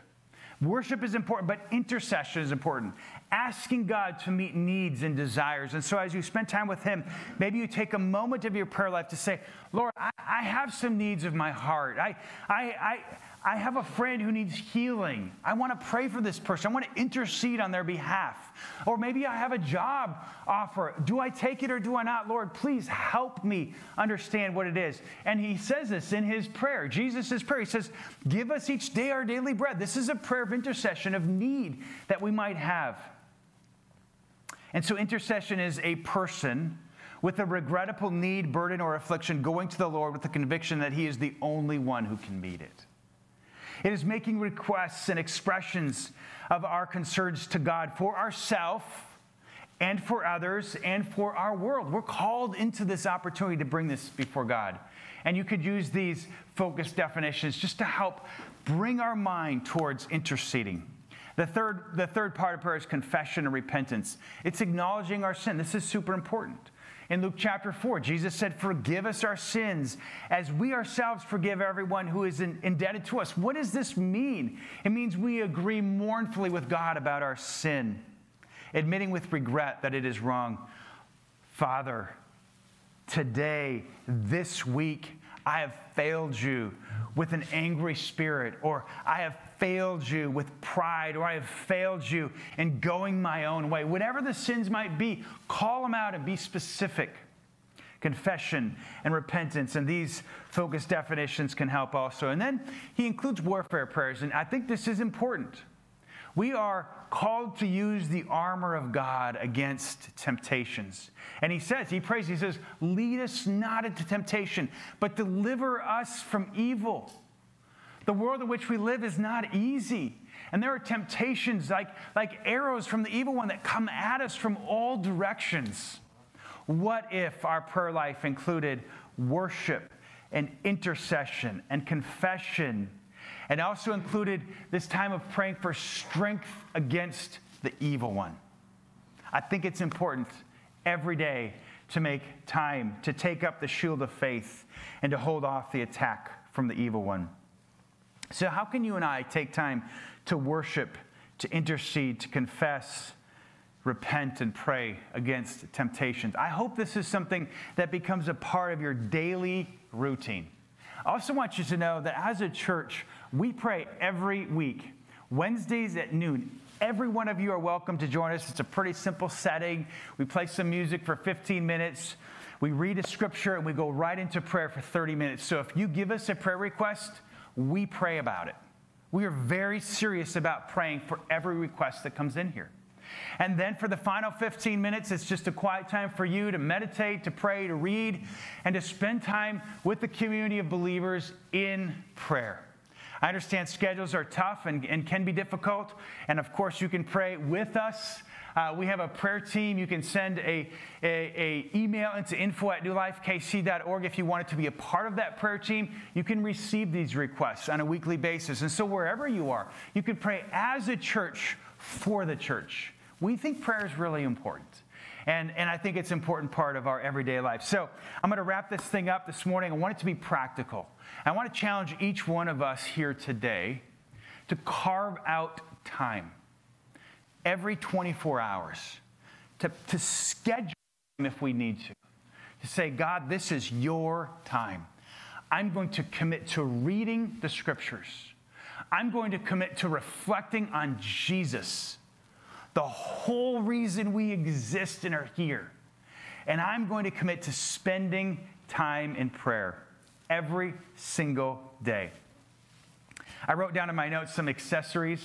Worship 0.62 1.02
is 1.04 1.14
important, 1.14 1.48
but 1.48 1.60
intercession 1.70 2.40
is 2.42 2.50
important. 2.50 2.94
Asking 3.30 3.86
God 3.86 4.18
to 4.20 4.30
meet 4.30 4.54
needs 4.54 5.02
and 5.02 5.14
desires. 5.14 5.74
And 5.74 5.84
so, 5.84 5.98
as 5.98 6.14
you 6.14 6.22
spend 6.22 6.48
time 6.48 6.66
with 6.66 6.82
Him, 6.82 7.04
maybe 7.38 7.58
you 7.58 7.66
take 7.66 7.92
a 7.92 7.98
moment 7.98 8.46
of 8.46 8.56
your 8.56 8.64
prayer 8.64 8.88
life 8.88 9.08
to 9.08 9.16
say, 9.16 9.40
Lord, 9.72 9.92
I, 9.98 10.08
I 10.18 10.42
have 10.42 10.72
some 10.72 10.96
needs 10.96 11.24
of 11.24 11.34
my 11.34 11.50
heart. 11.50 11.98
I, 11.98 12.16
I, 12.48 12.62
I, 12.80 12.98
I 13.46 13.54
have 13.54 13.76
a 13.76 13.82
friend 13.84 14.20
who 14.20 14.32
needs 14.32 14.56
healing. 14.56 15.30
I 15.44 15.54
want 15.54 15.78
to 15.78 15.86
pray 15.86 16.08
for 16.08 16.20
this 16.20 16.36
person. 16.36 16.68
I 16.68 16.74
want 16.74 16.92
to 16.92 17.00
intercede 17.00 17.60
on 17.60 17.70
their 17.70 17.84
behalf. 17.84 18.36
Or 18.86 18.98
maybe 18.98 19.24
I 19.24 19.36
have 19.36 19.52
a 19.52 19.58
job 19.58 20.16
offer. 20.48 20.94
Do 21.04 21.20
I 21.20 21.30
take 21.30 21.62
it 21.62 21.70
or 21.70 21.78
do 21.78 21.94
I 21.94 22.02
not? 22.02 22.26
Lord, 22.26 22.52
please 22.52 22.88
help 22.88 23.44
me 23.44 23.72
understand 23.96 24.52
what 24.52 24.66
it 24.66 24.76
is. 24.76 25.00
And 25.24 25.38
he 25.38 25.56
says 25.56 25.90
this 25.90 26.12
in 26.12 26.24
his 26.24 26.48
prayer, 26.48 26.88
Jesus' 26.88 27.40
prayer. 27.44 27.60
He 27.60 27.66
says, 27.66 27.92
Give 28.26 28.50
us 28.50 28.68
each 28.68 28.92
day 28.92 29.12
our 29.12 29.24
daily 29.24 29.52
bread. 29.52 29.78
This 29.78 29.96
is 29.96 30.08
a 30.08 30.16
prayer 30.16 30.42
of 30.42 30.52
intercession, 30.52 31.14
of 31.14 31.26
need 31.26 31.84
that 32.08 32.20
we 32.20 32.32
might 32.32 32.56
have. 32.56 32.98
And 34.72 34.84
so, 34.84 34.96
intercession 34.96 35.60
is 35.60 35.78
a 35.84 35.94
person 35.96 36.76
with 37.22 37.38
a 37.38 37.44
regrettable 37.44 38.10
need, 38.10 38.50
burden, 38.50 38.80
or 38.80 38.96
affliction 38.96 39.40
going 39.40 39.68
to 39.68 39.78
the 39.78 39.88
Lord 39.88 40.14
with 40.14 40.22
the 40.22 40.28
conviction 40.28 40.80
that 40.80 40.92
he 40.92 41.06
is 41.06 41.16
the 41.16 41.34
only 41.40 41.78
one 41.78 42.04
who 42.04 42.16
can 42.16 42.40
meet 42.40 42.60
it. 42.60 42.85
It 43.84 43.92
is 43.92 44.04
making 44.04 44.40
requests 44.40 45.08
and 45.08 45.18
expressions 45.18 46.12
of 46.50 46.64
our 46.64 46.86
concerns 46.86 47.46
to 47.48 47.58
God 47.58 47.92
for 47.96 48.16
ourselves 48.16 48.84
and 49.80 50.02
for 50.02 50.24
others 50.24 50.76
and 50.84 51.06
for 51.06 51.36
our 51.36 51.54
world. 51.54 51.92
We're 51.92 52.02
called 52.02 52.56
into 52.56 52.84
this 52.84 53.06
opportunity 53.06 53.56
to 53.58 53.64
bring 53.64 53.88
this 53.88 54.08
before 54.08 54.44
God. 54.44 54.78
And 55.24 55.36
you 55.36 55.44
could 55.44 55.62
use 55.64 55.90
these 55.90 56.26
focus 56.54 56.92
definitions 56.92 57.56
just 57.56 57.78
to 57.78 57.84
help 57.84 58.26
bring 58.64 59.00
our 59.00 59.16
mind 59.16 59.66
towards 59.66 60.06
interceding. 60.10 60.88
The 61.36 61.46
third, 61.46 61.84
the 61.94 62.06
third 62.06 62.34
part 62.34 62.54
of 62.54 62.60
prayer 62.62 62.76
is 62.76 62.86
confession 62.86 63.44
and 63.44 63.52
repentance. 63.52 64.16
It's 64.44 64.62
acknowledging 64.62 65.22
our 65.22 65.34
sin. 65.34 65.58
This 65.58 65.74
is 65.74 65.84
super 65.84 66.14
important. 66.14 66.70
In 67.08 67.22
Luke 67.22 67.34
chapter 67.36 67.70
4, 67.72 68.00
Jesus 68.00 68.34
said, 68.34 68.58
Forgive 68.58 69.06
us 69.06 69.22
our 69.22 69.36
sins 69.36 69.96
as 70.28 70.50
we 70.50 70.72
ourselves 70.72 71.22
forgive 71.22 71.60
everyone 71.60 72.08
who 72.08 72.24
is 72.24 72.40
in, 72.40 72.58
indebted 72.62 73.04
to 73.06 73.20
us. 73.20 73.36
What 73.36 73.54
does 73.54 73.70
this 73.70 73.96
mean? 73.96 74.58
It 74.84 74.90
means 74.90 75.16
we 75.16 75.42
agree 75.42 75.80
mournfully 75.80 76.50
with 76.50 76.68
God 76.68 76.96
about 76.96 77.22
our 77.22 77.36
sin, 77.36 78.02
admitting 78.74 79.10
with 79.10 79.32
regret 79.32 79.82
that 79.82 79.94
it 79.94 80.04
is 80.04 80.18
wrong. 80.18 80.58
Father, 81.52 82.10
today, 83.06 83.84
this 84.08 84.66
week, 84.66 85.12
I 85.44 85.60
have 85.60 85.74
failed 85.94 86.38
you 86.38 86.74
with 87.14 87.32
an 87.32 87.44
angry 87.52 87.94
spirit, 87.94 88.54
or 88.62 88.84
I 89.06 89.20
have 89.20 89.36
failed 89.58 90.08
you 90.08 90.30
with 90.30 90.60
pride, 90.60 91.16
or 91.16 91.24
I 91.24 91.34
have 91.34 91.46
failed 91.46 92.08
you 92.08 92.30
in 92.58 92.80
going 92.80 93.20
my 93.20 93.46
own 93.46 93.70
way. 93.70 93.84
Whatever 93.84 94.20
the 94.20 94.34
sins 94.34 94.70
might 94.70 94.98
be, 94.98 95.24
call 95.48 95.82
them 95.82 95.94
out 95.94 96.14
and 96.14 96.24
be 96.24 96.36
specific. 96.36 97.14
Confession 98.00 98.76
and 99.04 99.14
repentance, 99.14 99.74
and 99.74 99.86
these 99.86 100.22
focused 100.48 100.88
definitions 100.88 101.54
can 101.54 101.68
help 101.68 101.94
also. 101.94 102.28
And 102.28 102.40
then 102.40 102.60
he 102.94 103.06
includes 103.06 103.40
warfare 103.40 103.86
prayers, 103.86 104.22
and 104.22 104.32
I 104.32 104.44
think 104.44 104.68
this 104.68 104.86
is 104.86 105.00
important. 105.00 105.56
We 106.34 106.52
are 106.52 106.88
called 107.08 107.56
to 107.60 107.66
use 107.66 108.08
the 108.08 108.24
armor 108.28 108.74
of 108.74 108.92
God 108.92 109.38
against 109.40 110.14
temptations. 110.16 111.10
And 111.40 111.50
he 111.50 111.58
says, 111.58 111.88
he 111.88 111.98
prays, 111.98 112.28
he 112.28 112.36
says, 112.36 112.58
lead 112.82 113.20
us 113.20 113.46
not 113.46 113.86
into 113.86 114.04
temptation, 114.04 114.68
but 115.00 115.16
deliver 115.16 115.80
us 115.80 116.20
from 116.20 116.50
evil. 116.54 117.10
The 118.06 118.12
world 118.12 118.40
in 118.40 118.48
which 118.48 118.68
we 118.68 118.78
live 118.78 119.04
is 119.04 119.18
not 119.18 119.54
easy. 119.54 120.16
And 120.52 120.62
there 120.62 120.72
are 120.72 120.78
temptations 120.78 121.70
like, 121.70 121.88
like 122.14 122.38
arrows 122.44 122.86
from 122.86 123.02
the 123.02 123.10
evil 123.10 123.34
one 123.34 123.48
that 123.48 123.62
come 123.62 123.88
at 123.88 124.20
us 124.20 124.34
from 124.34 124.56
all 124.68 124.96
directions. 124.96 126.00
What 126.66 127.12
if 127.12 127.44
our 127.44 127.60
prayer 127.60 127.92
life 127.92 128.24
included 128.24 128.82
worship 129.18 129.92
and 130.32 130.56
intercession 130.64 131.62
and 131.70 131.86
confession, 131.86 132.90
and 133.48 133.60
also 133.60 133.92
included 133.92 134.42
this 134.70 134.86
time 134.86 135.12
of 135.12 135.28
praying 135.30 135.56
for 135.56 135.74
strength 135.74 136.48
against 136.74 137.38
the 137.62 137.72
evil 137.80 138.12
one? 138.12 138.36
I 139.32 139.40
think 139.40 139.64
it's 139.64 139.80
important 139.80 140.28
every 140.84 141.16
day 141.16 141.54
to 141.88 142.00
make 142.00 142.22
time 142.46 142.96
to 143.02 143.12
take 143.12 143.44
up 143.44 143.60
the 143.60 143.68
shield 143.68 144.02
of 144.02 144.10
faith 144.10 144.64
and 145.02 145.10
to 145.10 145.18
hold 145.18 145.44
off 145.44 145.72
the 145.72 145.82
attack 145.82 146.52
from 146.52 146.68
the 146.68 146.74
evil 146.74 147.02
one. 147.02 147.28
So, 148.32 148.48
how 148.48 148.64
can 148.64 148.84
you 148.84 148.96
and 148.96 149.04
I 149.04 149.22
take 149.22 149.52
time 149.52 149.84
to 150.26 150.36
worship, 150.36 150.96
to 151.38 151.50
intercede, 151.52 152.20
to 152.20 152.28
confess, 152.28 153.12
repent, 153.84 154.40
and 154.40 154.54
pray 154.54 154.98
against 155.14 155.72
temptations? 155.72 156.34
I 156.34 156.48
hope 156.48 156.76
this 156.76 156.96
is 156.96 157.06
something 157.06 157.48
that 157.76 157.90
becomes 157.90 158.28
a 158.28 158.34
part 158.34 158.72
of 158.72 158.80
your 158.80 158.94
daily 158.94 159.68
routine. 159.92 160.48
I 161.04 161.12
also 161.12 161.32
want 161.34 161.56
you 161.56 161.64
to 161.64 161.76
know 161.76 162.00
that 162.00 162.14
as 162.18 162.40
a 162.40 162.48
church, 162.48 163.06
we 163.32 163.52
pray 163.52 163.86
every 164.00 164.46
week, 164.46 164.90
Wednesdays 165.30 165.96
at 165.96 166.12
noon. 166.12 166.58
Every 166.80 167.08
one 167.08 167.28
of 167.28 167.38
you 167.38 167.52
are 167.52 167.58
welcome 167.58 167.96
to 167.98 168.08
join 168.08 168.32
us. 168.32 168.50
It's 168.50 168.60
a 168.60 168.64
pretty 168.64 168.92
simple 168.92 169.28
setting. 169.28 169.86
We 170.18 170.24
play 170.24 170.46
some 170.46 170.68
music 170.68 171.04
for 171.04 171.14
15 171.14 171.64
minutes. 171.64 172.16
We 172.60 172.72
read 172.72 172.98
a 172.98 173.06
scripture 173.06 173.54
and 173.54 173.64
we 173.64 173.72
go 173.72 173.88
right 173.88 174.18
into 174.18 174.40
prayer 174.40 174.68
for 174.68 174.80
30 174.80 175.14
minutes. 175.14 175.44
So 175.44 175.60
if 175.60 175.76
you 175.76 175.86
give 175.86 176.10
us 176.10 176.28
a 176.28 176.34
prayer 176.34 176.58
request, 176.58 177.12
we 177.56 177.86
pray 177.86 178.18
about 178.18 178.48
it. 178.48 178.54
We 179.12 179.24
are 179.24 179.30
very 179.30 179.80
serious 179.80 180.36
about 180.36 180.68
praying 180.68 181.00
for 181.00 181.20
every 181.30 181.56
request 181.56 182.02
that 182.04 182.14
comes 182.14 182.36
in 182.36 182.52
here. 182.52 182.70
And 183.38 183.58
then 183.58 183.74
for 183.74 183.88
the 183.88 183.96
final 183.96 184.30
15 184.30 184.80
minutes, 184.80 185.10
it's 185.10 185.24
just 185.24 185.46
a 185.46 185.52
quiet 185.52 185.88
time 185.88 186.10
for 186.10 186.24
you 186.24 186.50
to 186.50 186.58
meditate, 186.58 187.24
to 187.24 187.30
pray, 187.30 187.66
to 187.66 187.74
read, 187.74 188.24
and 188.64 188.74
to 188.74 188.80
spend 188.80 189.22
time 189.22 189.62
with 189.84 190.00
the 190.00 190.08
community 190.08 190.58
of 190.58 190.68
believers 190.68 191.32
in 191.52 191.94
prayer. 192.14 192.62
I 193.22 193.28
understand 193.28 193.68
schedules 193.68 194.14
are 194.14 194.24
tough 194.24 194.66
and, 194.66 194.84
and 194.84 195.06
can 195.06 195.24
be 195.24 195.32
difficult. 195.32 195.92
And 196.28 196.38
of 196.38 196.52
course, 196.52 196.80
you 196.80 196.88
can 196.88 197.04
pray 197.04 197.36
with 197.36 197.76
us 197.76 198.22
uh, 198.56 198.74
we 198.76 198.86
have 198.86 199.00
a 199.00 199.08
prayer 199.08 199.38
team. 199.38 199.76
You 199.76 199.86
can 199.86 200.02
send 200.02 200.38
a, 200.38 200.68
a, 201.02 201.08
a, 201.36 201.70
email 201.74 202.12
into 202.16 202.36
info 202.36 202.70
at 202.70 202.82
newlifekc.org 202.82 204.04
if 204.06 204.16
you 204.16 204.24
wanted 204.24 204.48
to 204.48 204.56
be 204.56 204.66
a 204.66 204.72
part 204.72 205.06
of 205.06 205.16
that 205.16 205.38
prayer 205.38 205.58
team. 205.58 205.90
You 206.14 206.24
can 206.24 206.42
receive 206.42 206.90
these 206.90 207.14
requests 207.14 207.68
on 207.68 207.80
a 207.80 207.84
weekly 207.84 208.16
basis. 208.16 208.62
And 208.62 208.72
so 208.72 208.86
wherever 208.86 209.28
you 209.28 209.50
are, 209.50 209.68
you 209.92 210.02
can 210.02 210.16
pray 210.16 210.44
as 210.52 210.88
a 210.88 210.96
church 210.96 211.58
for 211.76 212.24
the 212.24 212.34
church. 212.34 212.94
We 213.20 213.36
think 213.36 213.60
prayer 213.60 213.84
is 213.84 213.98
really 213.98 214.22
important. 214.22 214.68
And, 215.26 215.52
and 215.56 215.68
I 215.68 215.76
think 215.76 215.98
it's 215.98 216.10
an 216.10 216.18
important 216.18 216.50
part 216.50 216.76
of 216.76 216.86
our 216.86 217.00
everyday 217.00 217.40
life. 217.40 217.62
So 217.62 217.90
I'm 218.22 218.30
going 218.30 218.38
to 218.38 218.42
wrap 218.42 218.70
this 218.70 218.80
thing 218.80 219.10
up 219.10 219.26
this 219.26 219.44
morning. 219.44 219.72
I 219.72 219.74
want 219.74 219.96
it 219.96 219.98
to 219.98 220.06
be 220.06 220.14
practical. 220.14 220.88
I 221.26 221.32
want 221.32 221.52
to 221.52 221.60
challenge 221.60 221.94
each 222.00 222.26
one 222.26 222.48
of 222.48 222.62
us 222.62 222.84
here 222.84 223.12
today 223.12 223.82
to 224.48 224.56
carve 224.56 225.16
out 225.26 225.60
time 225.84 226.30
every 227.46 227.76
24 227.76 228.40
hours, 228.40 228.78
to, 229.60 229.70
to 229.86 229.98
schedule 229.98 230.74
if 231.20 231.40
we 231.40 231.54
need 231.54 231.78
to, 231.78 231.94
to 232.60 232.66
say, 232.66 232.90
God, 232.90 233.30
this 233.30 233.52
is 233.52 233.70
your 233.72 234.28
time. 234.44 234.86
I'm 235.50 235.72
going 235.72 235.90
to 235.90 236.02
commit 236.02 236.48
to 236.48 236.64
reading 236.64 237.38
the 237.40 237.48
scriptures. 237.48 238.08
I'm 238.90 239.10
going 239.10 239.30
to 239.30 239.38
commit 239.38 239.78
to 239.78 239.88
reflecting 239.88 240.68
on 240.74 240.98
Jesus, 241.00 241.98
the 242.74 242.82
whole 242.82 243.62
reason 243.62 244.12
we 244.12 244.32
exist 244.32 245.04
and 245.04 245.14
are 245.14 245.30
here. 245.36 245.70
And 246.48 246.60
I'm 246.60 246.88
going 246.88 247.04
to 247.04 247.10
commit 247.10 247.42
to 247.42 247.52
spending 247.52 248.46
time 248.68 249.14
in 249.14 249.30
prayer 249.30 249.82
every 250.28 250.74
single 250.96 251.60
day. 251.82 252.10
I 253.46 253.54
wrote 253.54 253.72
down 253.72 253.88
in 253.88 253.96
my 253.96 254.08
notes 254.08 254.34
some 254.34 254.48
accessories. 254.48 255.20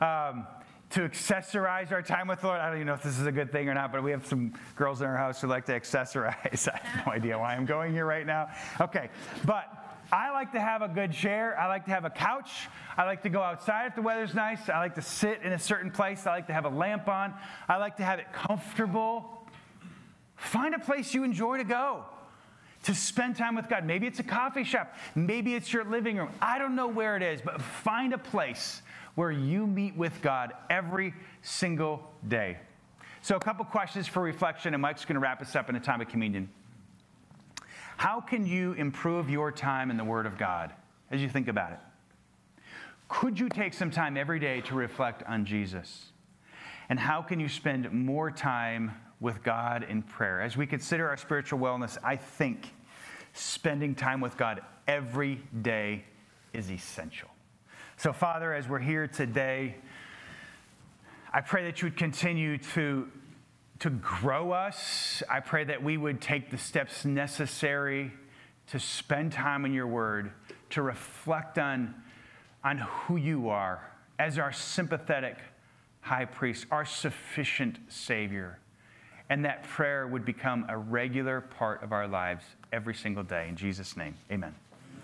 Um, 0.00 0.46
to 0.90 1.08
accessorize 1.08 1.92
our 1.92 2.02
time 2.02 2.26
with 2.26 2.40
the 2.40 2.48
Lord. 2.48 2.60
I 2.60 2.66
don't 2.66 2.76
even 2.76 2.88
know 2.88 2.94
if 2.94 3.02
this 3.02 3.18
is 3.18 3.26
a 3.26 3.32
good 3.32 3.52
thing 3.52 3.68
or 3.68 3.74
not, 3.74 3.92
but 3.92 4.02
we 4.02 4.10
have 4.10 4.26
some 4.26 4.52
girls 4.74 5.00
in 5.00 5.06
our 5.06 5.16
house 5.16 5.40
who 5.40 5.46
like 5.46 5.66
to 5.66 5.78
accessorize. 5.78 6.68
I 6.72 6.78
have 6.82 7.06
no 7.06 7.12
idea 7.12 7.38
why 7.38 7.54
I'm 7.54 7.64
going 7.64 7.92
here 7.92 8.04
right 8.04 8.26
now. 8.26 8.48
Okay, 8.80 9.08
but 9.44 9.80
I 10.12 10.32
like 10.32 10.50
to 10.52 10.60
have 10.60 10.82
a 10.82 10.88
good 10.88 11.12
chair. 11.12 11.58
I 11.58 11.68
like 11.68 11.84
to 11.84 11.92
have 11.92 12.04
a 12.04 12.10
couch. 12.10 12.68
I 12.96 13.04
like 13.04 13.22
to 13.22 13.28
go 13.28 13.40
outside 13.40 13.86
if 13.86 13.94
the 13.94 14.02
weather's 14.02 14.34
nice. 14.34 14.68
I 14.68 14.78
like 14.78 14.96
to 14.96 15.02
sit 15.02 15.42
in 15.42 15.52
a 15.52 15.58
certain 15.58 15.92
place. 15.92 16.26
I 16.26 16.32
like 16.32 16.48
to 16.48 16.52
have 16.52 16.64
a 16.64 16.70
lamp 16.70 17.06
on. 17.06 17.34
I 17.68 17.76
like 17.76 17.96
to 17.98 18.02
have 18.02 18.18
it 18.18 18.32
comfortable. 18.32 19.46
Find 20.36 20.74
a 20.74 20.80
place 20.80 21.14
you 21.14 21.22
enjoy 21.22 21.58
to 21.58 21.64
go 21.64 22.04
to 22.82 22.94
spend 22.94 23.36
time 23.36 23.54
with 23.54 23.68
God. 23.68 23.84
Maybe 23.84 24.06
it's 24.06 24.18
a 24.18 24.24
coffee 24.24 24.64
shop. 24.64 24.94
Maybe 25.14 25.54
it's 25.54 25.72
your 25.72 25.84
living 25.84 26.16
room. 26.16 26.30
I 26.40 26.58
don't 26.58 26.74
know 26.74 26.88
where 26.88 27.16
it 27.16 27.22
is, 27.22 27.40
but 27.40 27.60
find 27.60 28.12
a 28.12 28.18
place 28.18 28.82
where 29.20 29.30
you 29.30 29.66
meet 29.66 29.94
with 29.98 30.22
God 30.22 30.54
every 30.70 31.12
single 31.42 32.10
day. 32.26 32.56
So, 33.20 33.36
a 33.36 33.38
couple 33.38 33.66
questions 33.66 34.08
for 34.08 34.22
reflection, 34.22 34.72
and 34.72 34.80
Mike's 34.80 35.04
going 35.04 35.16
to 35.16 35.20
wrap 35.20 35.42
us 35.42 35.54
up 35.54 35.68
in 35.68 35.76
a 35.76 35.80
time 35.80 36.00
of 36.00 36.08
communion. 36.08 36.48
How 37.98 38.22
can 38.22 38.46
you 38.46 38.72
improve 38.72 39.28
your 39.28 39.52
time 39.52 39.90
in 39.90 39.98
the 39.98 40.04
Word 40.04 40.24
of 40.24 40.38
God 40.38 40.72
as 41.10 41.20
you 41.20 41.28
think 41.28 41.48
about 41.48 41.72
it? 41.72 41.78
Could 43.10 43.38
you 43.38 43.50
take 43.50 43.74
some 43.74 43.90
time 43.90 44.16
every 44.16 44.38
day 44.38 44.62
to 44.62 44.74
reflect 44.74 45.22
on 45.24 45.44
Jesus? 45.44 46.06
And 46.88 46.98
how 46.98 47.20
can 47.20 47.38
you 47.40 47.48
spend 47.50 47.92
more 47.92 48.30
time 48.30 48.92
with 49.20 49.42
God 49.42 49.82
in 49.82 50.00
prayer? 50.00 50.40
As 50.40 50.56
we 50.56 50.66
consider 50.66 51.06
our 51.10 51.18
spiritual 51.18 51.58
wellness, 51.58 51.98
I 52.02 52.16
think 52.16 52.72
spending 53.34 53.94
time 53.94 54.22
with 54.22 54.38
God 54.38 54.62
every 54.88 55.42
day 55.60 56.04
is 56.54 56.70
essential. 56.70 57.29
So, 58.00 58.14
Father, 58.14 58.54
as 58.54 58.66
we're 58.66 58.78
here 58.78 59.06
today, 59.06 59.74
I 61.34 61.42
pray 61.42 61.64
that 61.64 61.82
you 61.82 61.86
would 61.86 61.98
continue 61.98 62.56
to 62.72 63.06
to 63.80 63.90
grow 63.90 64.52
us. 64.52 65.22
I 65.28 65.40
pray 65.40 65.64
that 65.64 65.82
we 65.82 65.98
would 65.98 66.18
take 66.18 66.50
the 66.50 66.56
steps 66.56 67.04
necessary 67.04 68.10
to 68.68 68.78
spend 68.78 69.32
time 69.32 69.66
in 69.66 69.74
your 69.74 69.86
word, 69.86 70.32
to 70.70 70.80
reflect 70.80 71.58
on, 71.58 71.94
on 72.64 72.78
who 72.78 73.16
you 73.16 73.50
are 73.50 73.86
as 74.18 74.38
our 74.38 74.52
sympathetic 74.52 75.36
high 76.00 76.24
priest, 76.24 76.64
our 76.70 76.86
sufficient 76.86 77.78
Savior. 77.88 78.58
And 79.28 79.44
that 79.44 79.62
prayer 79.64 80.06
would 80.06 80.24
become 80.24 80.64
a 80.70 80.78
regular 80.78 81.42
part 81.42 81.82
of 81.82 81.92
our 81.92 82.08
lives 82.08 82.44
every 82.72 82.94
single 82.94 83.24
day. 83.24 83.46
In 83.50 83.56
Jesus' 83.56 83.94
name, 83.94 84.14
amen. 84.32 84.54